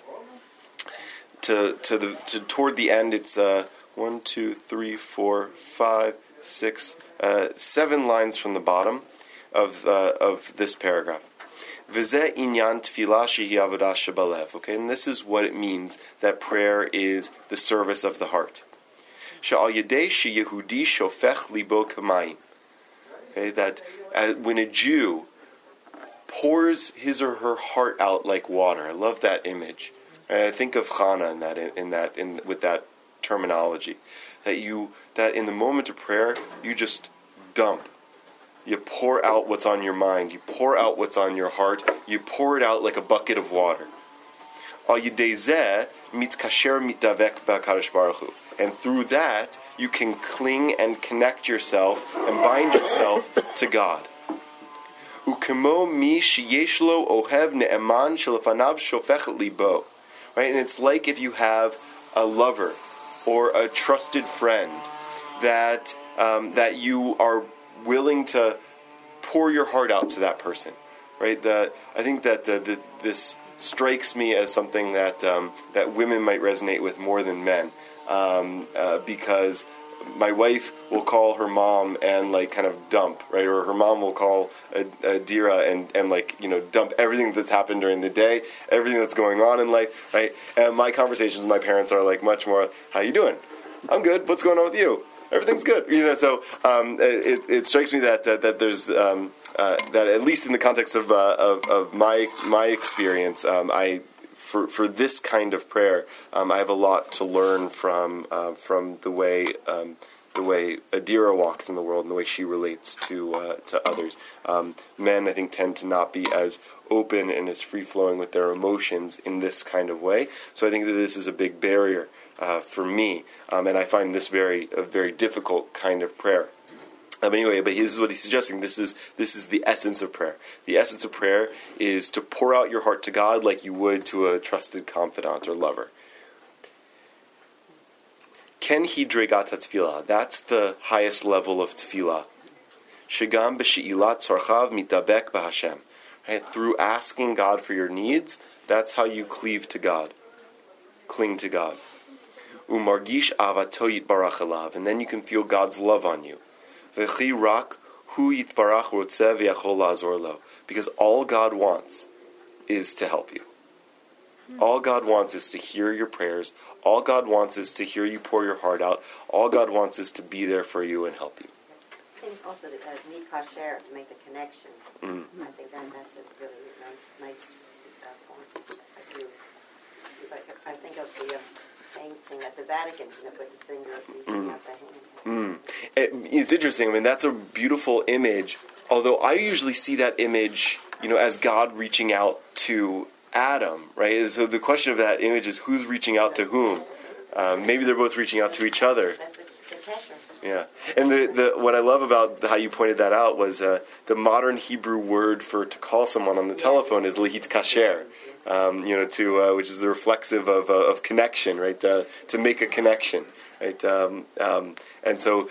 to 1.44 1.78
to 1.84 1.98
the 1.98 2.18
to 2.26 2.42
toward 2.42 2.76
the 2.76 2.92
end. 2.92 3.14
It's 3.14 3.38
uh, 3.38 3.68
one, 3.96 4.20
two, 4.20 4.54
three, 4.54 4.98
four, 4.98 5.52
five, 5.76 6.16
six, 6.44 6.98
uh, 7.20 7.50
seven 7.56 8.08
lines 8.08 8.38
from 8.38 8.54
the 8.54 8.60
bottom 8.60 9.02
of 9.54 9.86
uh, 9.86 10.14
of 10.20 10.54
this 10.58 10.76
paragraph. 10.76 11.24
Inyan. 11.90 12.84
Okay, 14.56 14.76
and 14.76 14.90
this 14.90 15.08
is 15.08 15.24
what 15.24 15.46
it 15.46 15.56
means 15.56 16.00
that 16.22 16.40
prayer 16.40 16.84
is 16.86 17.32
the 17.50 17.58
service 17.58 18.04
of 18.04 18.20
the 18.20 18.28
heart. 18.28 18.64
Shofech 19.42 21.50
libo. 21.50 21.88
Okay, 23.32 23.52
that 23.52 23.82
uh, 24.14 24.34
when 24.34 24.58
a 24.58 24.66
Jew 24.66 25.26
pours 26.28 26.92
his 26.92 27.22
or 27.22 27.36
her 27.36 27.56
heart 27.56 28.00
out 28.00 28.26
like 28.26 28.50
water. 28.50 28.88
I 28.88 28.92
love 28.92 29.22
that 29.22 29.46
image. 29.46 29.94
I 30.30 30.52
think 30.52 30.76
of 30.76 30.90
Chana 30.90 31.32
in 31.32 31.40
that 31.40 31.58
in 31.58 31.90
that 31.92 32.18
in 32.18 32.42
with 32.46 32.62
that 32.62 32.86
terminology. 33.22 33.98
That 34.48 34.60
you 34.60 34.92
that 35.16 35.36
in 35.36 35.46
the 35.46 35.52
moment 35.52 35.90
of 35.90 35.98
prayer 35.98 36.38
you 36.64 36.74
just 36.74 37.10
dump. 37.54 37.82
You 38.66 38.78
pour 38.78 39.24
out 39.26 39.46
what's 39.50 39.66
on 39.66 39.84
your 39.84 39.94
mind. 39.94 40.32
You 40.32 40.40
pour 40.40 40.78
out 40.78 40.98
what's 40.98 41.18
on 41.18 41.36
your 41.36 41.50
heart. 41.50 41.84
You 42.08 42.20
pour 42.20 42.56
it 42.56 42.64
out 42.64 42.82
like 42.82 42.96
a 42.96 43.02
bucket 43.02 43.38
of 43.38 43.52
water. 43.52 43.88
And 48.58 48.72
through 48.74 49.04
that, 49.06 49.60
you 49.78 49.90
can 49.90 50.14
cling 50.16 50.76
and 50.80 51.02
connect 51.02 51.50
yourself 51.50 51.98
and 52.16 52.42
bind 52.42 52.74
yourself 52.74 53.28
to 53.58 53.68
God. 53.68 54.08
Right, 60.38 60.50
and 60.50 60.58
it's 60.58 60.80
like 60.80 61.10
if 61.10 61.20
you 61.20 61.34
have 61.34 61.76
a 62.16 62.26
lover 62.26 62.72
or 63.28 63.52
a 63.56 63.68
trusted 63.68 64.24
friend 64.24 64.72
that 65.42 65.94
um, 66.18 66.54
that 66.56 66.78
you 66.78 67.16
are 67.18 67.44
willing 67.86 68.26
to 68.26 68.58
pour 69.22 69.52
your 69.52 69.66
heart 69.66 69.92
out 69.92 70.10
to 70.12 70.22
that 70.22 70.40
person. 70.40 70.74
Right, 71.20 71.42
that 71.44 71.74
I 71.96 72.04
think 72.04 72.24
that 72.24 72.48
uh, 72.48 72.60
the, 72.60 72.80
this 73.02 73.38
strikes 73.58 74.16
me 74.16 74.36
as 74.36 74.54
something 74.54 74.94
that 74.94 75.24
um, 75.24 75.52
that 75.74 75.94
women 75.94 76.22
might 76.22 76.42
resonate 76.42 76.82
with 76.82 77.00
more 77.00 77.24
than 77.24 77.44
men, 77.44 77.72
um, 78.08 78.68
uh, 78.76 79.00
because 79.00 79.66
my 80.16 80.32
wife 80.32 80.72
will 80.92 81.04
call 81.04 81.36
her 81.36 81.48
mom 81.48 81.98
and 82.02 82.32
like 82.32 82.52
kind 82.52 82.68
of 82.68 82.90
dump, 82.90 83.22
right? 83.32 83.46
Or 83.46 83.64
her 83.64 83.74
mom 83.74 84.02
will 84.02 84.14
call 84.14 84.50
a, 84.74 84.84
Adira 84.84 85.70
and, 85.70 85.94
and 85.96 86.10
like, 86.10 86.36
you 86.40 86.48
know, 86.48 86.62
dump 86.62 86.94
everything 86.98 87.34
that's 87.34 87.50
happened 87.50 87.82
during 87.82 88.02
the 88.02 88.10
day, 88.10 88.44
everything 88.70 89.00
that's 89.00 89.14
going 89.14 89.42
on 89.42 89.60
in 89.60 89.72
life, 89.72 90.14
right? 90.14 90.34
And 90.56 90.76
my 90.76 90.92
conversations 90.92 91.40
with 91.40 91.50
my 91.50 91.60
parents 91.60 91.92
are 91.92 92.04
like 92.04 92.24
much 92.24 92.48
more, 92.48 92.70
how 92.92 93.02
you 93.02 93.14
doing? 93.14 93.36
I'm 93.90 94.04
good. 94.04 94.28
What's 94.28 94.44
going 94.44 94.58
on 94.58 94.66
with 94.66 94.80
you? 94.80 95.04
Everything's 95.32 95.64
good. 95.64 95.86
You 95.90 96.04
know, 96.06 96.16
so 96.16 96.44
um, 96.64 96.98
it, 97.02 97.42
it 97.50 97.68
strikes 97.68 97.92
me 97.92 98.00
that 98.00 98.26
uh, 98.26 98.38
that 98.38 98.60
there's 98.60 98.90
um, 98.90 99.32
uh, 99.58 99.76
that 99.92 100.08
at 100.08 100.24
least 100.24 100.46
in 100.46 100.52
the 100.54 100.58
context 100.58 100.96
of 100.96 101.12
uh, 101.12 101.36
of, 101.38 101.66
of 101.70 101.94
my 101.94 102.28
my 102.46 102.68
experience, 102.68 103.44
um, 103.44 103.70
I 103.74 104.02
for, 104.48 104.68
for 104.68 104.88
this 104.88 105.20
kind 105.20 105.54
of 105.54 105.70
prayer, 105.70 106.06
um, 106.32 106.52
I 106.52 106.58
have 106.58 106.70
a 106.70 106.74
lot 106.74 107.12
to 107.14 107.26
learn 107.26 107.70
from 107.70 108.26
uh, 108.32 108.54
from 108.54 108.98
the 109.02 109.12
way 109.12 109.54
um, 109.68 109.98
the 110.36 110.44
way 110.44 110.78
Adira 110.94 111.36
walks 111.36 111.68
in 111.68 111.76
the 111.76 111.82
world 111.82 112.06
and 112.06 112.12
the 112.12 112.16
way 112.16 112.24
she 112.24 112.44
relates 112.44 112.96
to 113.08 113.34
uh, 113.34 113.56
to 113.68 113.86
others. 113.88 114.16
Um, 114.46 114.76
men, 114.98 115.28
I 115.28 115.34
think, 115.34 115.52
tend 115.52 115.76
to 115.78 115.88
not 115.88 116.14
be 116.14 116.26
as 116.34 116.62
open 116.90 117.30
and 117.30 117.50
as 117.50 117.62
free 117.62 117.84
flowing 117.84 118.18
with 118.18 118.32
their 118.32 118.50
emotions 118.50 119.20
in 119.26 119.42
this 119.42 119.64
kind 119.64 119.90
of 119.90 120.02
way. 120.02 120.30
So 120.54 120.66
I 120.66 120.70
think 120.70 120.86
that 120.86 120.94
this 120.94 121.18
is 121.18 121.28
a 121.28 121.34
big 121.34 121.60
barrier 121.60 122.08
uh, 122.40 122.62
for 122.62 122.86
me, 122.86 123.26
um, 123.50 123.68
and 123.68 123.78
I 123.78 123.84
find 123.84 124.16
this 124.16 124.30
very 124.30 124.70
a 124.76 124.84
very 124.84 125.12
difficult 125.12 125.74
kind 125.74 126.02
of 126.02 126.18
prayer. 126.18 126.48
Um, 127.22 127.34
anyway, 127.34 127.62
but 127.62 127.74
this 127.74 127.94
is 127.94 128.00
what 128.00 128.12
he's 128.12 128.22
suggesting. 128.22 128.60
This 128.60 128.78
is 128.78 128.94
this 129.18 129.36
is 129.36 129.48
the 129.48 129.64
essence 129.66 130.02
of 130.02 130.14
prayer. 130.14 130.36
The 130.66 130.78
essence 130.78 131.04
of 131.04 131.12
prayer 131.12 131.50
is 131.80 132.12
to 132.12 132.22
pour 132.22 132.54
out 132.54 132.70
your 132.70 132.82
heart 132.82 133.02
to 133.04 133.12
God 133.12 133.44
like 133.44 133.66
you 133.66 133.74
would 133.74 134.06
to 134.08 134.28
a 134.28 134.40
trusted 134.40 134.86
confidant 134.86 135.48
or 135.48 135.56
lover. 135.56 135.90
Ken 138.60 138.86
hidregat 138.86 139.50
tefillah. 139.50 140.06
That's 140.06 140.42
the 140.42 140.76
highest 140.84 141.26
level 141.26 141.62
of 141.62 141.76
tefillah. 141.76 142.26
Shigam 143.10 143.58
b'she'ilat 143.58 144.22
tzorchav 144.22 144.72
mitabek 144.72 145.32
b'Hashem. 145.32 145.80
Through 146.52 146.76
asking 146.78 147.36
God 147.36 147.62
for 147.62 147.74
your 147.74 147.88
needs, 147.88 148.38
that's 148.68 148.94
how 148.94 149.06
you 149.06 149.24
cleave 149.24 149.70
to 149.70 149.80
God, 149.80 150.14
cling 151.08 151.38
to 151.38 151.48
God. 151.48 151.78
Umargish 152.70 153.32
avatoyit 153.38 154.06
barachalav, 154.06 154.76
and 154.76 154.86
then 154.86 155.00
you 155.00 155.06
can 155.06 155.22
feel 155.22 155.44
God's 155.44 155.78
love 155.80 156.06
on 156.06 156.26
you. 156.26 156.40
Because 160.66 160.88
all 160.98 161.26
God 161.26 161.54
wants 161.54 162.08
is 162.68 162.96
to 162.96 163.08
help 163.08 163.34
you. 163.34 163.42
All 164.60 164.80
God 164.80 165.06
wants 165.06 165.36
is 165.36 165.50
to 165.50 165.58
hear 165.58 165.92
your 165.92 166.08
prayers. 166.08 166.54
All 166.82 167.02
God 167.02 167.28
wants 167.28 167.58
is 167.58 167.72
to 167.74 167.84
hear 167.84 168.06
you 168.06 168.18
pour 168.20 168.46
your 168.46 168.56
heart 168.56 168.82
out. 168.82 169.04
All 169.28 169.50
God 169.50 169.70
wants 169.70 170.00
is 170.00 170.12
to 170.14 170.22
be 170.22 170.46
there 170.46 170.64
for 170.64 170.84
you 170.84 171.06
and 171.06 171.16
help 171.16 171.40
you. 171.42 171.48
I 172.18 172.20
think 172.22 172.34
it's 172.34 172.46
also 172.46 172.68
the 172.68 172.78
uh, 172.78 173.80
to 173.80 173.94
make 173.94 174.10
the 174.10 174.16
connection. 174.26 174.72
Mm. 175.04 175.26
I 175.42 175.46
think 175.52 175.72
then 175.72 175.92
that's 175.94 176.16
a 176.16 176.24
really 176.42 176.74
nice, 176.82 177.10
nice 177.22 177.52
uh, 178.04 178.08
point. 178.28 178.50
I 178.98 179.20
do. 179.20 179.26
Like, 180.32 180.48
I 180.66 180.72
think 180.74 180.98
of 180.98 181.08
the 181.20 181.36
uh, 181.36 181.40
painting 181.96 182.37
at 182.48 182.56
the 182.56 182.64
Vatican, 182.64 183.08
you 183.20 183.26
know, 183.26 183.32
with 183.38 183.60
the 183.60 183.66
finger 183.66 183.90
reaching 184.08 184.50
out 184.50 184.62
the 184.66 184.72
hand. 184.72 185.60
It, 185.96 186.12
it's 186.32 186.54
interesting. 186.54 186.90
I 186.90 186.94
mean, 186.94 187.04
that's 187.04 187.26
a 187.26 187.32
beautiful 187.32 188.04
image. 188.08 188.58
Although 188.90 189.18
I 189.18 189.34
usually 189.34 189.74
see 189.74 189.98
that 189.98 190.16
image, 190.18 190.80
you 191.04 191.10
know, 191.10 191.18
as 191.18 191.36
God 191.36 191.76
reaching 191.76 192.14
out 192.14 192.40
to 192.68 193.08
Adam, 193.34 193.90
right? 193.98 194.22
And 194.22 194.32
so 194.32 194.48
the 194.48 194.60
question 194.60 194.94
of 194.94 194.98
that 195.00 195.22
image 195.22 195.46
is 195.46 195.60
who's 195.60 195.86
reaching 195.86 196.18
out 196.18 196.38
to 196.38 196.46
whom? 196.46 196.82
Um, 197.36 197.68
maybe 197.68 197.84
they're 197.84 197.96
both 197.96 198.16
reaching 198.16 198.40
out 198.40 198.54
to 198.54 198.66
each 198.66 198.82
other. 198.82 199.12
The, 199.12 199.18
the. 199.18 200.48
Yeah, 200.48 200.66
and 200.96 201.12
the, 201.12 201.28
the 201.28 201.62
what 201.62 201.76
I 201.76 201.80
love 201.80 202.02
about 202.02 202.44
how 202.44 202.56
you 202.56 202.70
pointed 202.70 203.00
that 203.00 203.12
out 203.12 203.38
was 203.38 203.62
uh, 203.62 203.80
the 204.06 204.16
modern 204.16 204.58
Hebrew 204.58 204.98
word 204.98 205.44
for 205.44 205.66
to 205.66 205.78
call 205.80 206.06
someone 206.08 206.38
on 206.38 206.48
the 206.48 206.56
telephone 206.56 207.06
is 207.06 207.16
lihit 207.16 207.50
kasher, 207.50 208.04
um, 208.48 208.86
you 208.86 208.96
know, 208.96 209.06
to 209.06 209.42
uh, 209.42 209.54
which 209.56 209.70
is 209.70 209.80
the 209.80 209.88
reflexive 209.88 210.48
of, 210.48 210.70
uh, 210.70 210.74
of 210.74 211.04
connection, 211.04 211.58
right? 211.58 211.84
Uh, 211.84 212.04
to 212.28 212.38
make 212.38 212.62
a 212.62 212.68
connection, 212.68 213.26
right? 213.62 213.84
Um, 213.86 214.26
um, 214.40 214.76
and 215.04 215.20
so 215.22 215.50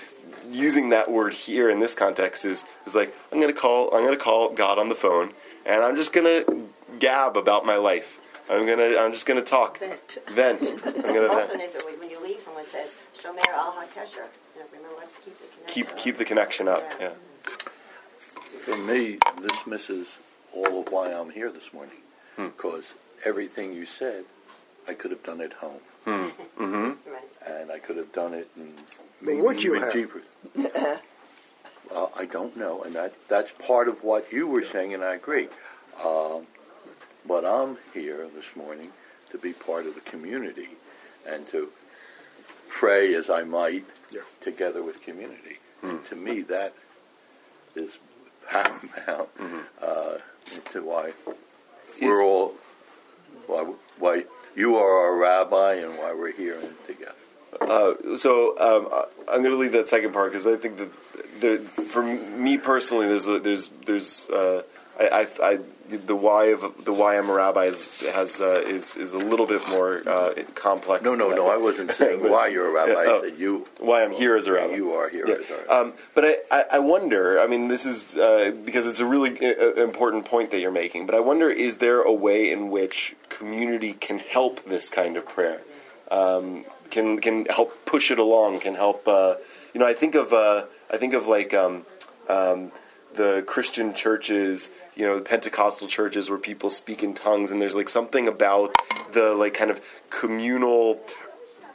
using 0.50 0.90
that 0.90 1.10
word 1.10 1.34
here 1.34 1.70
in 1.70 1.80
this 1.80 1.94
context 1.94 2.44
is 2.44 2.64
is 2.86 2.94
like 2.94 3.14
I'm 3.32 3.40
going 3.40 3.52
to 3.52 3.58
call 3.58 3.94
I'm 3.94 4.02
going 4.02 4.16
to 4.16 4.22
call 4.22 4.52
God 4.52 4.78
on 4.78 4.88
the 4.88 4.94
phone, 4.94 5.32
and 5.64 5.82
I'm 5.82 5.96
just 5.96 6.12
going 6.12 6.26
to 6.26 6.68
gab 6.98 7.36
about 7.36 7.66
my 7.66 7.76
life. 7.76 8.18
I'm 8.48 8.64
gonna 8.64 8.96
I'm 8.96 9.12
just 9.12 9.26
going 9.26 9.40
to 9.40 9.44
talk, 9.44 9.80
Vent. 9.80 10.18
vent. 10.30 10.62
I'm 10.62 11.02
gonna 11.02 11.26
also 11.26 11.48
vent. 11.48 11.58
nice 11.58 11.72
that 11.72 11.84
when 11.84 12.08
you 12.08 12.22
leave, 12.22 12.40
someone 12.40 12.64
says, 12.64 12.94
Shomer 13.12 13.44
al 13.48 13.72
ha-kesher. 13.72 14.18
You 14.54 14.60
know, 14.60 14.66
remember, 14.72 14.94
let's 14.98 15.16
keep 15.16 15.36
the 15.38 15.46
connection. 15.48 15.66
keep 15.66 15.96
keep 15.96 16.16
the 16.16 16.24
connection 16.24 16.68
up. 16.68 16.92
Yeah. 17.00 17.10
For 18.60 18.76
me, 18.76 19.18
this 19.42 19.66
misses 19.66 20.18
all 20.54 20.80
of 20.80 20.92
why 20.92 21.12
I'm 21.12 21.30
here 21.30 21.50
this 21.50 21.72
morning. 21.72 21.96
Hmm. 22.36 22.46
Because 22.48 22.92
everything 23.24 23.72
you 23.72 23.86
said, 23.86 24.24
I 24.88 24.94
could 24.94 25.10
have 25.10 25.22
done 25.22 25.40
at 25.40 25.52
home. 25.54 25.80
Mm-hmm. 26.06 26.64
Right. 26.64 26.96
And 27.46 27.72
I 27.72 27.78
could 27.78 27.96
have 27.96 28.12
done 28.12 28.34
it 28.34 28.48
in 28.56 28.72
But 28.76 29.26
maybe 29.26 29.40
would 29.40 29.62
you 29.62 29.74
even 29.74 29.82
have? 29.82 29.92
deeper. 29.92 30.22
well, 31.90 32.12
I 32.16 32.24
don't 32.26 32.56
know. 32.56 32.82
And 32.82 32.94
that, 32.94 33.14
that's 33.28 33.50
part 33.66 33.88
of 33.88 34.04
what 34.04 34.32
you 34.32 34.46
were 34.46 34.62
saying, 34.62 34.94
and 34.94 35.02
I 35.02 35.14
agree. 35.14 35.48
Um, 36.04 36.46
but 37.26 37.44
I'm 37.44 37.78
here 37.94 38.28
this 38.34 38.54
morning 38.54 38.90
to 39.30 39.38
be 39.38 39.52
part 39.52 39.86
of 39.86 39.94
the 39.94 40.00
community 40.02 40.68
and 41.26 41.48
to 41.48 41.70
pray 42.68 43.14
as 43.14 43.28
I 43.30 43.42
might 43.42 43.84
Yeah. 44.10 44.20
together 44.40 44.82
with 44.82 45.02
community. 45.02 45.58
And 45.82 46.04
to 46.06 46.16
me, 46.16 46.42
that 46.42 46.74
is 47.74 47.98
paramount 48.48 49.28
uh, 49.82 50.18
to 50.72 50.82
why 50.82 51.12
we're 52.00 52.22
all 52.22 52.54
why, 53.46 53.72
why 53.98 54.24
you 54.54 54.76
are 54.76 55.06
our 55.06 55.16
rabbi 55.16 55.74
and 55.74 55.98
why 55.98 56.12
we're 56.14 56.32
here 56.32 56.58
and 56.58 56.74
together. 56.86 57.12
Uh, 57.60 58.16
so 58.16 58.58
um, 58.58 59.04
I'm 59.28 59.42
going 59.42 59.54
to 59.54 59.58
leave 59.58 59.72
that 59.72 59.88
second 59.88 60.12
part 60.12 60.32
because 60.32 60.46
I 60.46 60.56
think 60.56 60.78
that 60.78 61.40
the, 61.40 61.58
for 61.58 62.02
me 62.02 62.58
personally, 62.58 63.06
there's 63.06 63.26
a, 63.26 63.38
there's 63.38 63.70
there's 63.86 64.26
uh, 64.28 64.62
I, 64.98 65.08
I, 65.42 65.46
I 65.50 65.58
the 65.88 66.16
why 66.16 66.46
of 66.46 66.84
the 66.84 66.92
why 66.92 67.18
I'm 67.18 67.28
a 67.28 67.32
rabbi 67.32 67.66
is 67.66 67.88
has 68.00 68.40
uh, 68.40 68.62
is 68.66 68.96
is 68.96 69.12
a 69.12 69.18
little 69.18 69.46
bit 69.46 69.68
more 69.68 70.02
uh, 70.08 70.34
complex. 70.54 71.04
No, 71.04 71.14
no, 71.14 71.30
no. 71.30 71.48
I 71.48 71.56
wasn't 71.56 71.92
saying 71.92 72.28
why 72.28 72.48
you're 72.48 72.68
a 72.68 72.72
rabbi. 72.72 72.92
Yeah, 72.92 73.04
oh. 73.12 73.18
I 73.18 73.30
said 73.30 73.38
you. 73.38 73.66
why 73.78 74.02
I'm 74.02 74.12
here 74.12 74.36
as 74.36 74.46
a 74.46 74.52
rabbi. 74.52 74.74
You 74.74 74.92
are 74.92 75.08
here 75.08 75.26
Yeah. 75.28 75.34
as 75.34 75.50
a 75.50 75.56
rabbi. 75.58 75.72
Um, 75.74 75.92
but 76.14 76.24
I, 76.24 76.36
I, 76.50 76.64
I 76.72 76.78
wonder. 76.80 77.38
I 77.38 77.46
mean, 77.46 77.68
this 77.68 77.86
is 77.86 78.16
uh, 78.16 78.52
because 78.64 78.86
it's 78.86 79.00
a 79.00 79.06
really 79.06 79.38
uh, 79.40 79.74
important 79.74 80.24
point 80.24 80.50
that 80.50 80.60
you're 80.60 80.70
making. 80.72 81.06
But 81.06 81.14
I 81.14 81.20
wonder: 81.20 81.50
is 81.50 81.78
there 81.78 82.00
a 82.00 82.12
way 82.12 82.50
in 82.50 82.70
which 82.70 83.14
community 83.28 83.92
can 83.92 84.18
help 84.18 84.64
this 84.64 84.88
kind 84.90 85.16
of 85.16 85.26
prayer? 85.26 85.60
Um, 86.10 86.64
can 86.90 87.18
can 87.20 87.44
help 87.46 87.84
push 87.84 88.10
it 88.10 88.18
along? 88.18 88.60
Can 88.60 88.74
help? 88.74 89.06
Uh, 89.06 89.36
you 89.72 89.80
know, 89.80 89.86
I 89.86 89.94
think 89.94 90.14
of 90.14 90.32
uh, 90.32 90.64
I 90.90 90.96
think 90.96 91.14
of 91.14 91.26
like 91.28 91.54
um, 91.54 91.84
um, 92.28 92.72
the 93.14 93.44
Christian 93.46 93.94
churches. 93.94 94.70
You 94.96 95.04
know, 95.04 95.16
the 95.16 95.22
Pentecostal 95.22 95.86
churches 95.86 96.28
where 96.30 96.38
people 96.38 96.70
speak 96.70 97.02
in 97.02 97.14
tongues, 97.14 97.50
and 97.50 97.60
there's 97.60 97.76
like 97.76 97.88
something 97.88 98.26
about 98.26 98.74
the 99.12 99.34
like 99.34 99.54
kind 99.54 99.70
of 99.70 99.80
communal 100.10 101.00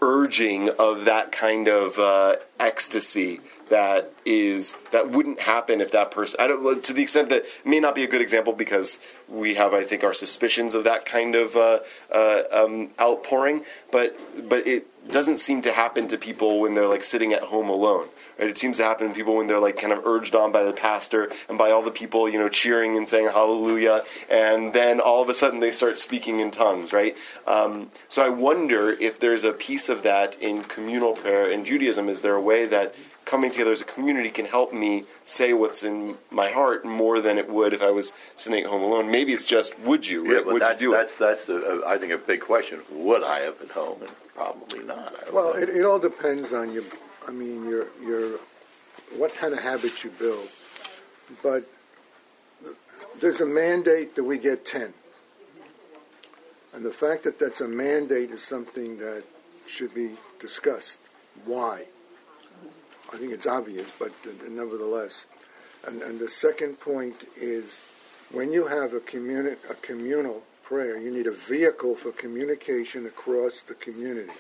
urging 0.02 0.70
of 0.70 1.06
that 1.06 1.32
kind 1.32 1.68
of 1.68 2.00
uh, 2.00 2.36
ecstasy 2.60 3.40
that 3.70 4.12
is 4.26 4.76
that 4.92 5.12
wouldn't 5.12 5.40
happen 5.42 5.80
if 5.80 5.92
that 5.92 6.10
person 6.10 6.40
I 6.40 6.48
don't 6.48 6.84
to 6.84 6.92
the 6.92 7.04
extent 7.04 7.30
that 7.30 7.46
may 7.64 7.80
not 7.80 7.94
be 7.94 8.04
a 8.04 8.08
good 8.08 8.22
example 8.22 8.52
because 8.52 9.00
we 9.30 9.54
have 9.56 9.74
I 9.74 9.84
think 9.84 10.04
our 10.04 10.14
suspicions 10.14 10.74
of 10.74 10.84
that 10.86 11.06
kind 11.06 11.36
of 11.36 11.56
uh, 11.56 11.80
uh, 12.12 12.42
um, 12.52 12.90
outpouring 13.00 13.64
but 13.92 14.18
but 14.50 14.66
it 14.66 14.88
doesn't 15.12 15.38
seem 15.38 15.62
to 15.62 15.72
happen 15.72 16.08
to 16.08 16.18
people 16.18 16.60
when 16.60 16.74
they're 16.74 16.88
like 16.88 17.04
sitting 17.04 17.32
at 17.32 17.44
home 17.44 17.70
alone 17.70 18.10
right 18.42 18.50
it 18.50 18.58
seems 18.58 18.78
to 18.78 18.84
happen 18.84 19.08
to 19.08 19.14
people 19.14 19.36
when 19.36 19.48
they're 19.48 19.60
like 19.60 19.78
kind 19.78 19.94
of 19.94 20.06
urged 20.06 20.36
on 20.36 20.52
by 20.52 20.64
the 20.64 20.74
pastor 20.74 21.32
and 21.48 21.58
by 21.58 21.72
all 21.72 21.82
the 21.82 21.92
people 21.92 22.28
you 22.28 22.38
know 22.38 22.50
cheering 22.50 22.98
and 22.98 23.08
saying 23.08 23.28
hallelujah 23.28 24.02
and 24.30 24.74
then 24.74 25.00
all 25.00 25.22
of 25.22 25.30
a 25.30 25.34
sudden 25.34 25.60
they 25.60 25.72
start 25.72 25.98
speaking 26.00 26.40
in 26.40 26.52
tongues 26.52 26.92
right 26.92 27.16
um, 27.48 27.92
so 28.10 28.26
I 28.26 28.30
wonder 28.30 28.92
if 28.92 29.20
there's 29.20 29.44
a 29.44 29.54
piece 29.54 29.88
of 29.88 30.04
that 30.04 30.38
in 30.40 30.64
communal 30.64 31.14
prayer 31.14 31.50
in 31.50 31.64
Judaism 31.64 32.10
is 32.10 32.22
there 32.22 32.36
a 32.36 32.42
way 32.42 32.66
that 32.66 32.96
coming 33.26 33.52
together 33.52 33.72
as 33.72 33.82
a 33.82 33.86
community 33.86 34.30
can 34.30 34.46
help 34.46 34.74
me 34.74 35.06
say 35.26 35.54
what's 35.54 35.84
in 35.84 36.16
my 36.30 36.50
heart 36.50 36.84
more 36.84 37.22
than 37.22 37.38
it 37.38 37.50
would 37.50 37.74
if 37.74 37.82
I 37.82 37.92
was 37.92 38.14
sitting 38.36 38.64
at 38.64 38.70
home 38.70 38.82
alone. 38.82 39.10
Maybe 39.12 39.32
it's 39.34 39.46
just 39.46 39.78
would 39.80 40.08
you? 40.08 40.26
Yeah, 40.26 40.36
right? 40.36 40.46
but 40.46 40.54
would 40.54 40.62
that's, 40.62 40.82
you 40.82 40.90
do 40.90 40.94
that's, 40.98 41.12
it? 41.14 41.20
that's, 41.20 41.46
the, 41.46 41.84
uh, 41.86 41.88
I 41.88 41.98
think, 41.98 42.12
a 42.12 42.18
big 42.18 42.42
question. 42.42 42.82
Would 42.92 43.24
I 43.24 43.40
have 43.40 43.62
at 43.62 43.72
home? 43.72 44.02
And 44.02 44.12
probably 44.36 44.84
not. 44.84 45.14
I 45.28 45.32
Well, 45.32 45.54
it, 45.54 45.70
it 45.70 45.86
all 45.86 46.00
depends 46.00 46.52
on 46.52 46.74
your, 46.74 46.84
I 47.28 47.32
mean, 47.32 47.66
your, 47.66 47.88
your, 48.04 48.40
what 49.16 49.34
kind 49.34 49.54
of 49.54 49.60
habits 49.60 50.04
you 50.04 50.10
build. 50.12 50.48
But 51.44 51.66
there's 53.20 53.42
a 53.42 53.46
mandate 53.46 54.16
that 54.16 54.24
we 54.24 54.38
get 54.38 54.66
10. 54.66 54.94
And 56.74 56.86
the 56.86 56.92
fact 56.92 57.24
that 57.24 57.38
that's 57.38 57.62
a 57.62 57.68
mandate 57.68 58.32
is 58.32 58.44
something 58.44 58.98
that 58.98 59.24
should 59.68 59.94
be 59.94 60.12
discussed. 60.40 61.00
Why? 61.46 61.86
I 63.14 63.18
think 63.18 63.34
it's 63.34 63.48
obvious, 63.48 63.92
but 64.00 64.12
nevertheless. 64.50 65.26
And, 65.86 66.02
and 66.02 66.20
the 66.20 66.30
second 66.30 66.80
point 66.80 67.26
is 67.38 67.82
when 68.32 68.54
you 68.54 68.68
have 68.68 68.94
a, 68.94 69.00
communi- 69.00 69.58
a 69.70 69.74
communal 69.76 70.44
prayer, 70.64 70.98
you 70.98 71.12
need 71.12 71.28
a 71.28 71.32
vehicle 71.32 71.96
for 71.96 72.12
communication 72.12 73.06
across 73.06 73.62
the 73.62 73.74
community. 73.74 74.32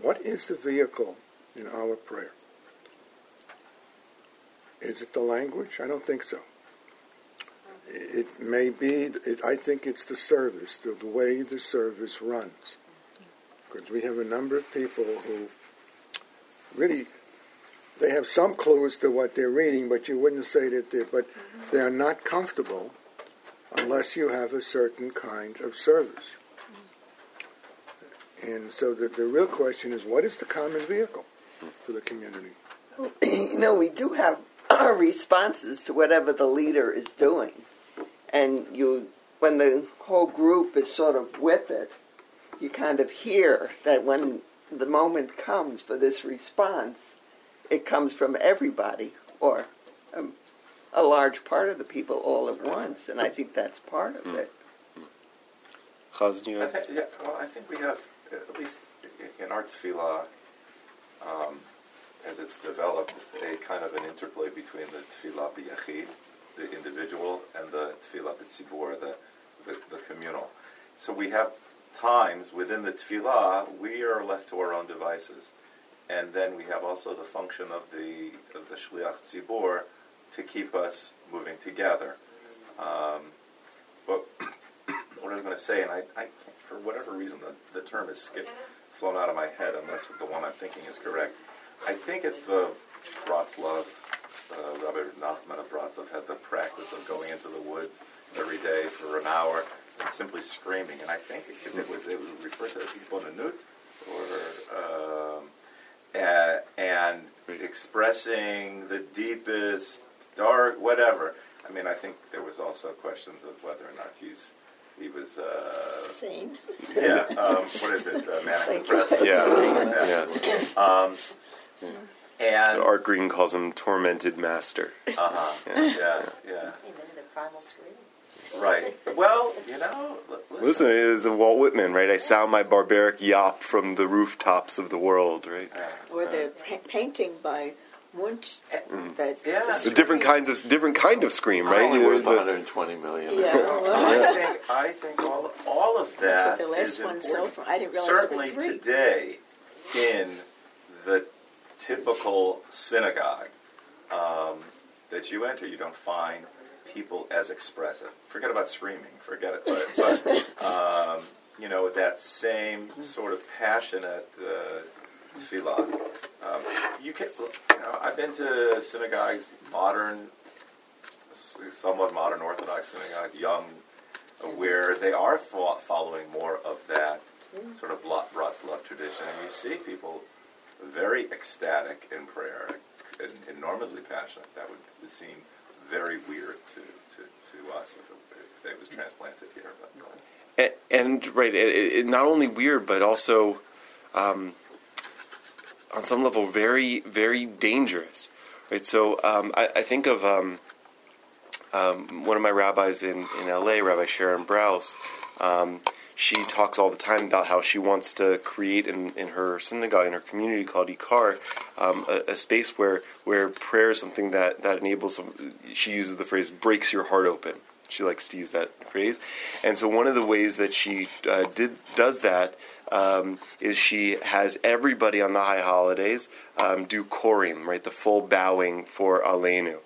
What 0.00 0.20
is 0.22 0.46
the 0.46 0.56
vehicle 0.56 1.16
in 1.56 1.66
our 1.66 1.96
prayer? 1.96 2.32
Is 4.80 5.00
it 5.00 5.12
the 5.12 5.20
language? 5.20 5.78
I 5.82 5.86
don't 5.86 6.04
think 6.04 6.22
so. 6.22 6.38
It 7.88 8.40
may 8.40 8.70
be, 8.70 9.04
it, 9.04 9.44
I 9.44 9.56
think 9.56 9.86
it's 9.86 10.04
the 10.04 10.16
service, 10.16 10.76
the, 10.78 10.96
the 10.98 11.06
way 11.06 11.42
the 11.42 11.58
service 11.58 12.22
runs. 12.22 12.76
Because 13.70 13.90
we 13.90 14.02
have 14.02 14.18
a 14.18 14.24
number 14.24 14.56
of 14.56 14.72
people 14.72 15.04
who 15.04 15.48
really, 16.74 17.06
they 18.00 18.10
have 18.10 18.26
some 18.26 18.54
clue 18.54 18.84
as 18.86 18.96
to 18.98 19.10
what 19.10 19.34
they're 19.34 19.50
reading, 19.50 19.88
but 19.88 20.08
you 20.08 20.18
wouldn't 20.18 20.46
say 20.46 20.68
that 20.70 20.90
they're, 20.90 21.04
but 21.04 21.26
they're 21.70 21.90
not 21.90 22.24
comfortable 22.24 22.92
unless 23.78 24.16
you 24.16 24.28
have 24.28 24.52
a 24.52 24.60
certain 24.60 25.10
kind 25.10 25.60
of 25.60 25.76
service. 25.76 26.36
And 28.42 28.70
so 28.70 28.94
the, 28.94 29.08
the 29.08 29.24
real 29.24 29.46
question 29.46 29.92
is, 29.92 30.04
what 30.04 30.24
is 30.24 30.36
the 30.36 30.44
common 30.44 30.80
vehicle 30.86 31.24
for 31.84 31.92
the 31.92 32.00
community? 32.00 32.50
you 33.22 33.58
know, 33.58 33.74
we 33.74 33.88
do 33.88 34.12
have 34.14 34.38
our 34.70 34.94
responses 34.94 35.84
to 35.84 35.92
whatever 35.92 36.32
the 36.32 36.46
leader 36.46 36.90
is 36.90 37.04
doing. 37.04 37.52
And 38.32 38.66
you, 38.72 39.08
when 39.40 39.58
the 39.58 39.86
whole 40.00 40.26
group 40.26 40.76
is 40.76 40.92
sort 40.92 41.16
of 41.16 41.38
with 41.40 41.70
it, 41.70 41.94
you 42.60 42.70
kind 42.70 43.00
of 43.00 43.10
hear 43.10 43.70
that 43.84 44.04
when 44.04 44.40
the 44.70 44.86
moment 44.86 45.36
comes 45.36 45.82
for 45.82 45.96
this 45.96 46.24
response, 46.24 46.98
it 47.70 47.84
comes 47.84 48.12
from 48.12 48.36
everybody 48.40 49.12
or 49.40 49.66
um, 50.14 50.32
a 50.92 51.02
large 51.02 51.44
part 51.44 51.68
of 51.68 51.78
the 51.78 51.84
people 51.84 52.16
all 52.16 52.48
at 52.48 52.62
once. 52.62 53.08
And 53.08 53.20
I 53.20 53.28
think 53.28 53.54
that's 53.54 53.80
part 53.80 54.16
of 54.16 54.24
hmm. 54.24 54.36
it. 54.36 54.52
Hmm. 54.94 55.02
Chaz, 56.14 56.62
I 56.62 56.66
think, 56.66 56.86
yeah, 56.92 57.02
well, 57.22 57.36
I 57.38 57.46
think 57.46 57.68
we 57.68 57.76
have, 57.78 57.98
uh, 58.32 58.36
at 58.48 58.58
least 58.58 58.80
in 59.38 59.50
our 59.50 59.62
tefillah, 59.62 60.26
um, 61.26 61.56
as 62.28 62.38
it's 62.38 62.56
developed, 62.56 63.14
a 63.42 63.56
kind 63.56 63.84
of 63.84 63.94
an 63.94 64.04
interplay 64.04 64.48
between 64.48 64.86
the 64.86 64.98
tefillah 64.98 65.50
b'yachid, 65.52 66.06
the 66.56 66.70
individual, 66.76 67.42
and 67.58 67.72
the 67.72 67.94
tefillah 68.02 68.34
b'tzibur, 68.34 68.98
the, 69.00 69.14
the, 69.66 69.76
the 69.90 69.98
communal. 70.08 70.50
So 70.96 71.12
we 71.12 71.30
have 71.30 71.52
times 71.94 72.52
within 72.52 72.82
the 72.82 72.92
tefillah, 72.92 73.78
we 73.78 74.02
are 74.02 74.24
left 74.24 74.48
to 74.50 74.60
our 74.60 74.72
own 74.72 74.86
devices. 74.86 75.50
And 76.08 76.32
then 76.32 76.56
we 76.56 76.64
have 76.64 76.84
also 76.84 77.14
the 77.14 77.24
function 77.24 77.66
of 77.72 77.82
the, 77.90 78.32
of 78.58 78.68
the 78.68 78.76
shliach 78.76 79.14
tzibur 79.26 79.82
to 80.32 80.42
keep 80.42 80.74
us 80.74 81.12
moving 81.32 81.56
together. 81.62 82.16
Um, 82.78 83.22
but 84.06 84.26
what 85.20 85.32
I 85.32 85.36
was 85.36 85.44
going 85.44 85.56
to 85.56 85.62
say, 85.62 85.82
and 85.82 85.90
I, 85.90 86.02
I 86.16 86.26
for 86.58 86.78
whatever 86.78 87.12
reason, 87.12 87.38
the, 87.40 87.78
the 87.78 87.86
term 87.86 88.08
is 88.08 88.20
skipped, 88.20 88.50
flown 89.02 89.16
out 89.16 89.28
of 89.28 89.34
my 89.34 89.48
head, 89.58 89.74
unless 89.82 90.06
the 90.20 90.26
one 90.26 90.44
I'm 90.44 90.52
thinking 90.52 90.84
is 90.88 90.96
correct. 90.96 91.34
I 91.88 91.92
think 91.92 92.24
it's 92.24 92.38
the 92.46 92.68
Bratslav, 93.26 93.84
uh, 94.52 94.78
Rabbi 94.84 95.10
Nachman 95.18 95.58
of 95.58 95.68
Bratslav 95.68 96.08
had 96.12 96.28
the 96.28 96.36
practice 96.36 96.92
of 96.92 97.04
going 97.08 97.32
into 97.32 97.48
the 97.48 97.60
woods 97.68 97.94
every 98.38 98.58
day 98.58 98.84
for 98.84 99.18
an 99.18 99.26
hour 99.26 99.64
and 100.00 100.08
simply 100.08 100.40
screaming. 100.40 101.00
And 101.00 101.10
I 101.10 101.16
think 101.16 101.46
it, 101.48 101.76
it 101.76 101.90
was 101.90 102.06
it 102.06 102.20
was 102.20 102.28
referred 102.44 102.70
to 102.74 102.78
as 102.78 102.90
Hisbonenut, 102.90 103.58
or 104.08 104.22
um, 104.78 105.44
uh, 106.14 106.58
and 106.78 107.22
expressing 107.48 108.86
the 108.86 109.00
deepest, 109.14 110.04
dark, 110.36 110.80
whatever. 110.80 111.34
I 111.68 111.72
mean, 111.72 111.88
I 111.88 111.94
think 111.94 112.14
there 112.30 112.42
was 112.42 112.60
also 112.60 112.90
questions 112.90 113.42
of 113.42 113.64
whether 113.64 113.82
or 113.84 113.96
not 113.96 114.12
he's 114.20 114.52
he 115.00 115.08
was 115.08 115.38
uh, 115.38 116.08
Sane. 116.12 116.58
yeah 116.96 117.24
um, 117.36 117.64
what 117.80 117.94
is 117.94 118.06
it 118.06 118.26
uh, 118.28 118.40
manic 118.44 118.82
depressive 118.82 119.20
Yeah, 119.24 119.44
something 119.46 119.74
like 119.74 119.90
that. 119.94 120.70
yeah. 120.76 120.82
Um, 120.82 121.16
and 122.40 122.80
Art 122.80 123.04
Green 123.04 123.28
calls 123.28 123.54
him 123.54 123.72
tormented 123.72 124.36
master. 124.36 124.92
uh-huh, 125.08 125.52
yeah, 125.66 125.74
yeah, 125.84 126.22
yeah, 126.46 126.70
Even 126.84 127.00
the 127.14 127.22
primal 127.32 127.60
scream. 127.60 128.60
right. 128.62 128.96
Well, 129.16 129.52
you 129.68 129.78
know, 129.78 130.16
l- 130.30 130.40
Listen, 130.60 130.86
it 130.88 130.96
is 130.96 131.22
the 131.22 131.32
Walt 131.32 131.58
Whitman, 131.58 131.92
right? 131.94 132.10
I 132.10 132.16
sound 132.18 132.50
my 132.50 132.62
barbaric 132.64 133.20
yawp 133.20 133.60
from 133.60 133.94
the 133.94 134.06
rooftops 134.08 134.76
of 134.78 134.90
the 134.90 134.98
world, 134.98 135.46
right? 135.46 135.70
Or 136.12 136.26
the 136.26 136.52
pa- 136.68 136.78
painting 136.88 137.32
by 137.42 137.72
Munch. 138.14 138.56
That 139.16 139.38
Yeah. 139.46 139.78
The 139.82 139.90
different 139.90 140.22
kinds 140.22 140.48
of 140.48 140.68
different 140.68 140.96
kind 140.96 141.24
of 141.24 141.32
scream, 141.32 141.66
right? 141.66 141.80
Only 141.82 141.98
You 141.98 142.02
know, 142.04 142.08
worth 142.10 142.24
the- 142.24 142.30
120 142.30 142.96
million. 142.96 143.38
Yeah, 143.38 143.56
well, 143.56 143.92
I 143.94 144.32
think 144.34 144.70
I 144.70 144.88
think 144.88 145.22
all 145.22 145.50
all 145.66 145.98
of 145.98 146.08
that's 146.18 146.20
that 146.20 146.58
the 146.58 146.68
last 146.68 146.88
is 146.88 146.98
one 147.00 147.16
important. 147.16 147.34
sold 147.34 147.52
for. 147.52 147.64
I 147.68 147.78
didn't 147.78 147.92
realize 147.92 148.10
it 148.10 148.12
Certainly 148.20 148.52
was 148.52 148.64
three. 148.64 148.78
today, 148.78 149.38
in 149.94 150.36
the 151.04 151.24
typical 151.78 152.60
synagogue 152.70 153.48
um, 154.10 154.58
that 155.10 155.30
you 155.32 155.44
enter, 155.44 155.66
you 155.66 155.76
don't 155.76 155.96
find 155.96 156.44
people 156.92 157.26
as 157.30 157.48
expressive. 157.50 158.10
Forget 158.28 158.50
about 158.50 158.68
screaming. 158.68 159.06
Forget 159.20 159.54
it. 159.54 159.62
But, 159.64 160.22
but 160.24 160.64
um, 160.64 161.22
you 161.58 161.68
know 161.68 161.82
with 161.84 161.94
that 161.94 162.18
same 162.20 162.90
sort 163.02 163.32
of 163.32 163.40
passionate 163.58 164.28
uh, 164.38 165.38
tefillah. 165.38 165.78
Um, 166.42 166.60
you 167.02 167.12
can. 167.12 167.28
You 167.38 167.78
know, 167.78 167.98
I've 168.00 168.16
been 168.16 168.32
to 168.34 168.80
synagogues, 168.80 169.52
modern, 169.70 170.28
somewhat 171.70 172.14
modern 172.14 172.40
Orthodox 172.40 172.88
synagogue, 172.88 173.34
young 173.38 173.64
where 174.56 174.96
they 174.96 175.12
are 175.12 175.38
following 175.38 176.30
more 176.30 176.58
of 176.64 176.78
that 176.88 177.20
sort 177.78 177.92
of 177.92 178.02
Bla- 178.02 178.24
Bratslav 178.34 178.82
tradition, 178.82 179.24
and 179.28 179.44
you 179.44 179.50
see 179.50 179.74
people 179.74 180.22
very 180.84 181.30
ecstatic 181.30 182.10
in 182.16 182.26
prayer, 182.26 182.68
enormously 183.48 184.00
passionate. 184.00 184.52
That 184.54 184.68
would 184.68 185.10
seem 185.10 185.36
very 185.88 186.18
weird 186.28 186.56
to, 186.74 186.80
to, 187.16 187.22
to 187.22 187.78
us 187.78 187.96
if 187.98 188.10
it, 188.10 188.16
if 188.64 188.72
it 188.72 188.78
was 188.80 188.88
transplanted 188.88 189.48
here. 189.54 189.70
But, 189.80 190.74
and, 190.90 191.22
and 191.24 191.36
right, 191.36 191.54
it, 191.54 191.92
it, 191.92 192.06
not 192.06 192.26
only 192.26 192.48
weird, 192.48 192.86
but 192.86 193.02
also 193.02 193.60
um, 194.14 194.54
on 195.92 196.04
some 196.04 196.22
level 196.22 196.46
very, 196.46 197.00
very 197.00 197.46
dangerous. 197.46 198.30
Right. 198.70 198.86
So 198.86 199.20
um, 199.22 199.52
I, 199.54 199.68
I, 199.76 199.82
think 199.82 200.06
of 200.06 200.24
um, 200.24 200.58
um 201.72 202.24
one 202.24 202.36
of 202.36 202.42
my 202.42 202.50
rabbis 202.50 203.02
in, 203.02 203.26
in 203.40 203.48
LA, 203.48 203.80
Rabbi 203.80 204.06
Sharon 204.06 204.44
Brous. 204.46 204.94
Um, 205.40 205.80
she 206.14 206.44
talks 206.44 206.78
all 206.78 206.90
the 206.90 206.96
time 206.96 207.26
about 207.26 207.46
how 207.46 207.60
she 207.60 207.78
wants 207.78 208.12
to 208.14 208.38
create 208.38 208.86
in, 208.86 209.10
in 209.10 209.28
her 209.28 209.58
synagogue, 209.58 210.06
in 210.06 210.12
her 210.12 210.20
community 210.20 210.64
called 210.64 210.88
Ikar, 210.88 211.40
um, 211.78 212.04
a, 212.08 212.32
a, 212.32 212.36
space 212.36 212.78
where, 212.78 213.02
where 213.24 213.48
prayer 213.48 213.90
is 213.90 214.00
something 214.00 214.30
that, 214.30 214.62
that 214.62 214.78
enables, 214.78 215.20
she 215.74 215.92
uses 215.92 216.18
the 216.18 216.24
phrase, 216.24 216.50
breaks 216.50 216.92
your 216.92 217.04
heart 217.04 217.26
open. 217.26 217.54
She 217.88 218.02
likes 218.04 218.28
to 218.28 218.38
use 218.38 218.52
that 218.52 218.70
phrase. 218.90 219.20
And 219.64 219.78
so 219.78 219.88
one 219.88 220.06
of 220.06 220.14
the 220.14 220.24
ways 220.24 220.56
that 220.56 220.72
she 220.72 221.08
uh, 221.28 221.44
did 221.54 221.76
does 221.94 222.20
that 222.20 222.54
um, 222.92 223.38
is 223.58 223.76
she 223.76 224.16
has 224.22 224.58
everybody 224.62 225.20
on 225.20 225.32
the 225.32 225.40
high 225.40 225.62
holidays 225.62 226.28
um, 226.58 226.84
do 226.84 227.02
korim, 227.02 227.66
right, 227.66 227.82
the 227.82 227.90
full 227.90 228.20
bowing 228.20 228.84
for 228.84 229.22
Aleinu. 229.22 229.78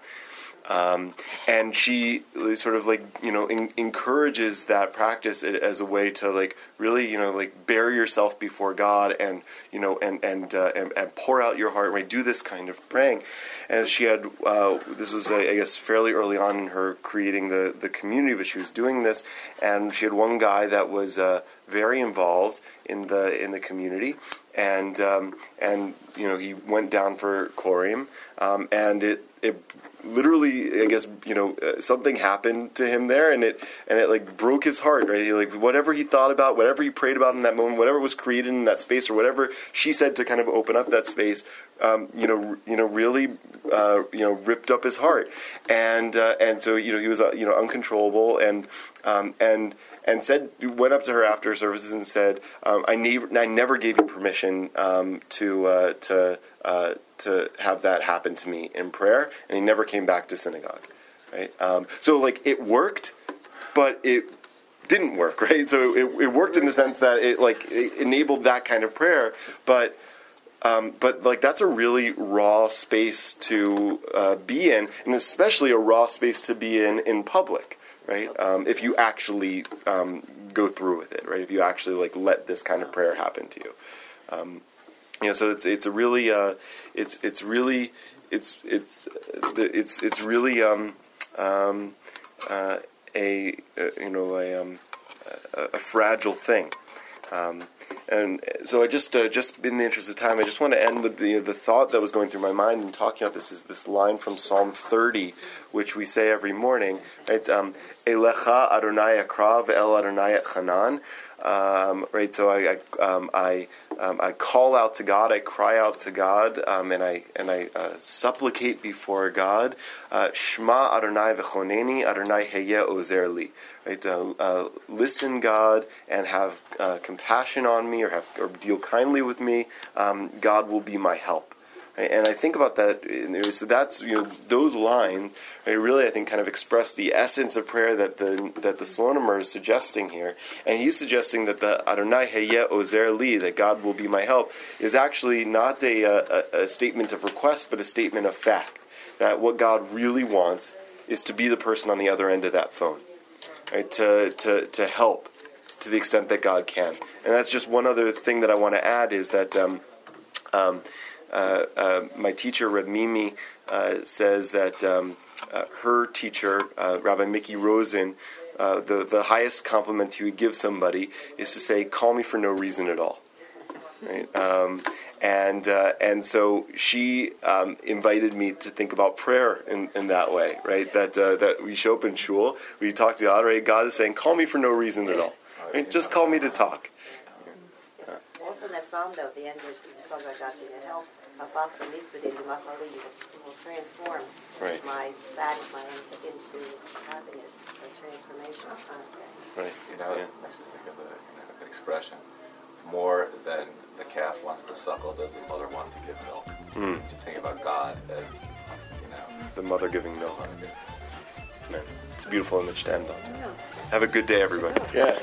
Um, 0.69 1.15
and 1.47 1.75
she 1.75 2.25
sort 2.57 2.75
of 2.75 2.87
like 2.87 3.05
you 3.23 3.31
know 3.31 3.47
in, 3.47 3.73
encourages 3.77 4.65
that 4.65 4.93
practice 4.93 5.45
as 5.45 5.79
a 5.79 5.85
way 5.85 6.11
to 6.13 6.31
like 6.31 6.57
really 6.77 7.09
you 7.09 7.19
know 7.19 7.31
like 7.31 7.67
bury 7.67 7.95
yourself 7.95 8.37
before 8.41 8.75
God 8.75 9.15
and 9.21 9.43
you 9.71 9.79
know 9.79 9.97
and 10.03 10.25
and 10.25 10.53
uh, 10.55 10.73
and, 10.75 10.93
and, 10.97 11.15
pour 11.15 11.41
out 11.41 11.57
your 11.57 11.71
heart 11.71 11.93
right? 11.93 12.09
Do 12.09 12.25
this 12.25 12.43
kind 12.43 12.69
of 12.69 12.89
praying. 12.89 13.23
And 13.69 13.87
she 13.87 14.05
had 14.05 14.29
uh, 14.45 14.79
this 14.89 15.13
was 15.13 15.29
I 15.29 15.55
guess 15.55 15.77
fairly 15.77 16.11
early 16.11 16.37
on 16.37 16.59
in 16.59 16.67
her 16.69 16.95
creating 16.95 17.49
the 17.49 17.73
the 17.79 17.89
community 17.89 18.35
but 18.35 18.47
she 18.47 18.59
was 18.59 18.73
doing 18.73 19.05
this. 19.05 19.23
And 19.63 19.95
she 19.95 20.05
had 20.05 20.15
one 20.15 20.37
guy 20.39 20.67
that 20.67 20.91
was 20.91 21.17
uh, 21.17 21.43
very 21.69 22.01
involved 22.01 22.61
in 22.85 23.09
the 23.09 23.43
in 23.43 23.51
the 23.51 23.61
community. 23.61 24.17
And 24.55 24.99
um, 25.01 25.35
and 25.59 25.95
you 26.17 26.29
know 26.29 26.39
he 26.39 26.55
went 26.55 26.91
down 26.91 27.17
for 27.17 27.49
korim 27.51 28.07
um, 28.39 28.69
and 28.73 29.03
it 29.03 29.25
it 29.43 29.63
literally, 30.05 30.83
I 30.83 30.87
guess, 30.87 31.07
you 31.25 31.35
know, 31.35 31.57
uh, 31.57 31.81
something 31.81 32.17
happened 32.17 32.75
to 32.77 32.87
him 32.87 33.09
there, 33.09 33.33
and 33.33 33.45
it 33.45 33.61
and 33.87 33.99
it 33.99 34.09
like 34.09 34.37
broke 34.37 34.65
his 34.65 34.81
heart, 34.81 35.09
right? 35.09 35.25
He, 35.25 35.33
like 35.33 35.53
whatever 35.55 35.93
he 35.93 36.05
thought 36.05 36.31
about, 36.31 36.57
whatever 36.57 36.83
he 36.83 36.91
prayed 36.91 37.17
about 37.17 37.35
in 37.35 37.43
that 37.43 37.57
moment, 37.57 37.79
whatever 37.79 38.01
was 38.01 38.15
created 38.15 38.49
in 38.49 38.65
that 38.65 38.81
space, 38.81 39.11
or 39.11 39.15
whatever 39.15 39.51
she 39.73 39.93
said 39.93 40.17
to 40.17 40.25
kind 40.25 40.41
of 40.41 40.49
open 40.49 40.77
up 40.77 40.91
that 40.91 41.07
space, 41.07 41.45
um, 41.81 42.09
you 42.15 42.27
know, 42.27 42.57
you 42.67 42.77
know, 42.77 42.87
really, 42.87 43.29
uh, 43.73 44.03
you 44.13 44.21
know, 44.21 44.33
ripped 44.33 44.71
up 44.71 44.85
his 44.85 44.99
heart, 44.99 45.31
and 45.69 46.17
uh, 46.17 46.37
and 46.41 46.63
so 46.63 46.77
you 46.77 46.93
know 46.93 46.99
he 46.99 47.09
was 47.09 47.21
uh, 47.21 47.33
you 47.33 47.47
know 47.47 47.55
uncontrollable, 47.55 48.39
and 48.39 48.67
um, 49.05 49.35
and 49.41 49.75
and 50.07 50.23
said 50.23 50.51
went 50.63 50.93
up 50.93 51.03
to 51.05 51.13
her 51.13 51.25
after 51.25 51.55
services 51.55 51.93
and 51.93 52.07
said, 52.07 52.41
um, 52.63 52.85
"I 52.87 52.95
never, 52.95 53.39
I 53.39 53.47
never 53.47 53.77
gave 53.77 53.99
you 53.99 54.05
permission 54.05 54.71
um, 54.77 55.21
to 55.31 55.67
uh, 55.67 55.93
to 55.95 56.39
uh, 56.65 56.95
to 57.19 57.51
have 57.59 57.83
that 57.83 58.03
happen 58.05 58.37
to 58.37 58.49
me 58.49 58.71
in 58.75 58.91
prayer," 58.91 59.31
and 59.49 59.59
he 59.59 59.61
never 59.65 59.85
came 59.85 60.07
back 60.07 60.29
to 60.29 60.37
synagogue. 60.37 60.87
Right. 61.33 61.53
Um, 61.61 61.87
so 62.01 62.19
like 62.19 62.41
it 62.47 62.63
worked, 62.63 63.15
but 63.75 64.01
it 64.05 64.25
didn't 64.89 65.17
work. 65.17 65.41
Right. 65.47 65.69
So 65.69 65.97
it, 65.97 66.23
it 66.23 66.33
worked 66.33 66.57
in 66.57 66.67
the 66.67 66.73
sense 66.73 67.01
that 67.01 67.19
it 67.19 67.41
like 67.41 67.67
it 67.71 67.99
enabled 67.99 68.45
that 68.45 68.65
kind 68.65 68.85
of 68.85 68.95
prayer, 68.95 69.35
but. 69.65 69.99
Um, 70.63 70.95
but 70.99 71.23
like 71.23 71.43
that's 71.43 71.61
a 71.61 71.67
really 71.67 72.11
raw 72.13 72.69
space 72.69 73.35
to 73.35 74.01
uh, 74.13 74.35
be 74.37 74.73
in, 74.73 74.89
and 75.05 75.15
especially 75.15 75.71
a 75.71 75.77
raw 75.77 76.07
space 76.07 76.41
to 76.43 76.57
be 76.57 76.83
in 76.83 76.99
in 77.01 77.23
public 77.23 77.79
right? 78.07 78.29
Um, 78.39 78.67
if 78.67 78.83
you 78.83 78.97
actually 78.97 79.65
um, 79.87 80.23
go 80.53 80.69
through 80.69 80.99
with 80.99 81.13
it, 81.13 81.29
right? 81.29 81.41
If 81.41 81.51
you 81.51 81.63
actually 81.63 81.97
like 81.97 82.17
let 82.17 82.47
this 82.47 82.63
kind 82.63 82.83
of 82.83 82.93
prayer 82.93 83.15
happen 83.15 83.49
to 83.49 83.61
you, 83.65 83.73
um, 84.31 84.61
you 85.21 85.29
know. 85.29 85.33
So 85.33 85.51
it's 85.51 85.67
it's 85.67 85.87
a 85.87 85.91
really 85.91 86.31
uh, 86.31 86.55
it's 86.95 87.23
it's 87.23 87.43
really 87.43 87.93
it's 88.31 88.59
it's 88.65 89.09
it's 89.57 90.03
it's 90.03 90.21
really 90.23 90.63
um, 90.63 90.95
um, 91.37 91.95
uh, 92.49 92.79
a, 93.15 93.59
a, 93.77 93.91
you 94.01 94.11
know 94.11 94.37
a, 94.37 94.61
um, 94.61 94.79
a, 95.55 95.63
a 95.75 95.79
fragile 95.79 96.35
thing. 96.35 96.71
Um, 97.33 97.65
and 98.09 98.41
so 98.65 98.83
I 98.83 98.87
just, 98.87 99.15
uh, 99.17 99.29
just 99.29 99.65
in 99.65 99.79
the 99.79 99.85
interest 99.85 100.09
of 100.09 100.17
time, 100.17 100.39
I 100.39 100.43
just 100.43 100.61
want 100.61 100.73
to 100.73 100.83
end 100.83 101.03
with 101.03 101.19
the 101.19 101.39
the 101.39 101.55
thought 101.55 101.91
that 101.91 102.01
was 102.01 102.11
going 102.11 102.29
through 102.29 102.41
my 102.41 102.53
mind 102.53 102.83
in 102.83 102.93
talking 102.93 103.27
about 103.27 103.35
this 103.35 103.51
is 103.51 103.65
this 103.65 103.89
line 103.89 104.19
from 104.19 104.39
Psalm 104.39 104.73
30, 104.73 105.35
which 105.73 105.97
we 105.97 106.05
say 106.05 106.31
every 106.31 106.53
morning. 106.53 107.01
Right, 107.29 107.49
um, 107.49 107.75
Elecha 108.07 108.73
Adonai 108.73 109.23
Akrav 109.23 109.69
El 109.69 109.97
Adonai 109.97 110.39
Chanan. 110.45 111.01
Um, 111.43 112.07
right, 112.13 112.35
so 112.35 112.49
I 112.49 112.77
I, 112.77 113.03
um, 113.03 113.31
I, 113.35 113.69
um, 114.01 114.19
I, 114.23 114.33
call 114.33 114.75
out 114.75 114.95
to 114.97 115.03
God, 115.03 115.33
I 115.33 115.39
cry 115.39 115.79
out 115.79 115.99
to 116.01 116.11
God, 116.11 116.63
um, 116.67 116.93
and 116.93 117.03
I 117.03 117.25
and 117.37 117.51
I 117.51 117.69
uh, 117.75 117.95
supplicate 117.99 118.83
before 118.83 119.31
God. 119.31 119.77
Uh, 120.11 120.31
Shema 120.33 120.91
Adonai 120.97 121.35
v'choneni 121.35 122.05
Adonai 122.05 122.45
heye 122.45 122.83
ozer 122.83 123.29
li. 123.29 123.53
Right, 123.85 124.05
uh, 124.05 124.31
uh, 124.39 124.69
listen, 124.89 125.41
God, 125.41 125.87
and 126.09 126.27
have 126.27 126.61
uh, 126.81 126.99
compassion 127.03 127.67
on 127.67 127.91
me, 127.91 128.03
or 128.03 128.11
have 128.11 128.27
or 128.41 128.49
deal 128.49 128.79
kindly 128.79 129.23
with 129.23 129.41
me. 129.41 129.67
Um, 129.95 130.31
God 130.41 130.69
will 130.69 130.81
be 130.81 130.97
my 130.97 131.17
help. 131.17 131.55
And 131.97 132.29
I 132.29 132.35
think 132.35 132.55
about 132.55 132.77
that. 132.77 133.49
So 133.55 133.65
that's 133.65 134.03
you 134.03 134.17
know 134.17 134.29
those 134.49 134.75
lines. 134.75 135.33
Right, 135.67 135.73
really, 135.73 136.05
I 136.05 136.11
think 136.11 136.29
kind 136.29 136.43
of 136.43 136.49
express 136.49 136.93
the 136.93 137.15
essence 137.15 137.57
of 137.57 137.67
prayer 137.67 137.97
that 137.97 138.19
the 138.19 138.53
that 138.61 138.79
the 138.79 138.85
Slonimer 138.85 139.41
is 139.41 139.51
suggesting 139.51 140.11
here. 140.11 140.37
And 140.67 140.79
he's 140.79 140.99
suggesting 140.99 141.47
that 141.47 141.61
the 141.61 141.83
Adonai 141.89 142.27
Heye 142.27 142.67
Ozer 142.71 143.11
Li, 143.13 143.39
that 143.39 143.57
God 143.57 143.83
will 143.83 143.95
be 143.95 144.09
my 144.09 144.23
help, 144.23 144.53
is 144.79 144.95
actually 144.95 145.47
not 145.47 145.83
a, 145.83 146.03
a, 146.03 146.65
a 146.65 146.69
statement 146.69 147.13
of 147.13 147.25
request, 147.25 147.71
but 147.71 147.81
a 147.81 147.85
statement 147.85 148.27
of 148.27 148.37
fact. 148.37 148.79
That 149.19 149.41
what 149.41 149.57
God 149.57 149.91
really 149.93 150.25
wants 150.25 150.75
is 151.09 151.23
to 151.25 151.33
be 151.33 151.49
the 151.49 151.57
person 151.57 151.91
on 151.91 151.97
the 151.97 152.11
other 152.11 152.29
end 152.29 152.45
of 152.45 152.53
that 152.53 152.75
phone, 152.75 153.01
right? 153.73 153.91
To 153.93 154.33
to 154.33 154.67
to 154.67 154.87
help 154.87 155.31
to 155.81 155.89
the 155.89 155.97
extent 155.97 156.29
that 156.29 156.43
God 156.43 156.67
can. 156.67 156.93
And 157.25 157.33
that's 157.33 157.51
just 157.51 157.69
one 157.69 157.87
other 157.87 158.13
thing 158.13 158.41
that 158.41 158.51
I 158.51 158.55
want 158.55 158.75
to 158.75 158.85
add 158.85 159.15
is 159.15 159.31
that. 159.31 159.57
Um, 159.57 159.81
um, 160.53 160.83
my 161.33 162.33
teacher, 162.37 162.69
Reb 162.69 162.87
Mimi, 162.87 163.35
uh, 163.69 164.05
says 164.05 164.51
that 164.51 164.83
um, 164.85 165.17
her 165.83 166.07
teacher, 166.07 166.63
Rabbi 166.77 167.25
Mickey 167.27 167.57
Rosen, 167.57 168.15
the, 168.59 169.07
the 169.09 169.25
highest 169.25 169.65
compliment 169.65 170.15
he 170.15 170.25
would 170.25 170.37
give 170.37 170.55
somebody 170.55 171.11
is 171.39 171.53
to 171.53 171.61
say, 171.61 171.85
call 171.85 172.15
me 172.15 172.23
for 172.23 172.39
no 172.39 172.51
reason 172.51 172.89
at 172.89 172.99
all. 172.99 173.21
Right? 174.03 174.35
Um, 174.37 174.83
and 175.21 175.67
uh, 175.67 175.93
and 176.01 176.25
so 176.25 176.67
she 176.75 177.33
um, 177.43 177.77
invited 177.83 178.35
me 178.35 178.53
to 178.53 178.71
think 178.71 178.93
about 178.93 179.17
prayer 179.17 179.57
in, 179.67 179.89
in 179.95 180.09
that 180.09 180.33
way, 180.33 180.59
right? 180.65 180.93
That 180.93 181.17
uh, 181.17 181.37
that 181.37 181.63
we 181.65 181.75
show 181.75 181.95
up 181.95 182.05
in 182.05 182.17
shul, 182.17 182.57
we 182.81 182.93
talk 182.93 183.17
to 183.17 183.25
God, 183.25 183.45
right? 183.45 183.65
God 183.65 183.87
is 183.87 183.95
saying, 183.95 184.15
"Call 184.15 184.37
me 184.37 184.45
for 184.45 184.59
no 184.59 184.69
reason 184.69 185.09
at 185.09 185.19
all, 185.19 185.35
right? 185.73 185.91
Just 185.91 186.11
call 186.11 186.29
me 186.29 186.39
to 186.39 186.51
talk." 186.51 186.91
Also, 188.45 188.67
in 188.67 188.73
that 188.73 188.87
psalm, 188.87 189.13
though, 189.17 189.31
the 189.35 189.49
end, 189.49 189.59
you 189.65 190.09
talk 190.09 190.21
about 190.21 190.39
God 190.39 190.53
being 190.61 190.71
a 190.83 190.87
help 190.87 191.07
will 193.45 193.55
transform 193.63 194.23
right. 194.61 194.85
my 194.87 195.13
sadness, 195.21 195.71
my 195.73 195.83
into 196.27 196.59
happiness, 197.09 197.65
a 197.85 197.89
transformation. 197.97 198.71
Right. 199.57 199.73
You 199.91 199.99
know, 199.99 200.17
yeah. 200.17 200.27
nice 200.43 200.59
to 200.59 200.65
think 200.65 200.87
of 200.89 200.99
a, 200.99 201.09
you 201.09 201.37
know, 201.39 201.61
an 201.61 201.67
expression. 201.67 202.19
More 202.91 203.29
than 203.45 203.67
the 203.99 204.05
calf 204.05 204.39
wants 204.45 204.63
to 204.65 204.75
suckle, 204.75 205.13
does 205.13 205.35
the 205.35 205.41
mother 205.49 205.69
want 205.69 205.91
to 205.93 205.99
give 206.07 206.21
milk? 206.27 206.47
Mm. 206.73 207.09
To 207.09 207.17
think 207.17 207.39
about 207.39 207.63
God 207.65 207.97
as, 208.11 208.45
you 209.03 209.09
know, 209.11 209.47
the 209.55 209.63
mother 209.63 209.89
giving 209.89 210.17
milk. 210.19 210.39
Mother 210.39 210.55
giving. 210.61 210.77
Man, 211.73 211.83
it's 212.13 212.25
a 212.25 212.29
beautiful 212.29 212.61
image 212.61 212.85
to 212.85 212.95
end 212.95 213.07
on. 213.09 213.17
Have 213.91 214.03
a 214.03 214.07
good 214.07 214.27
day, 214.27 214.43
everybody. 214.43 214.81
Yeah. 214.95 215.19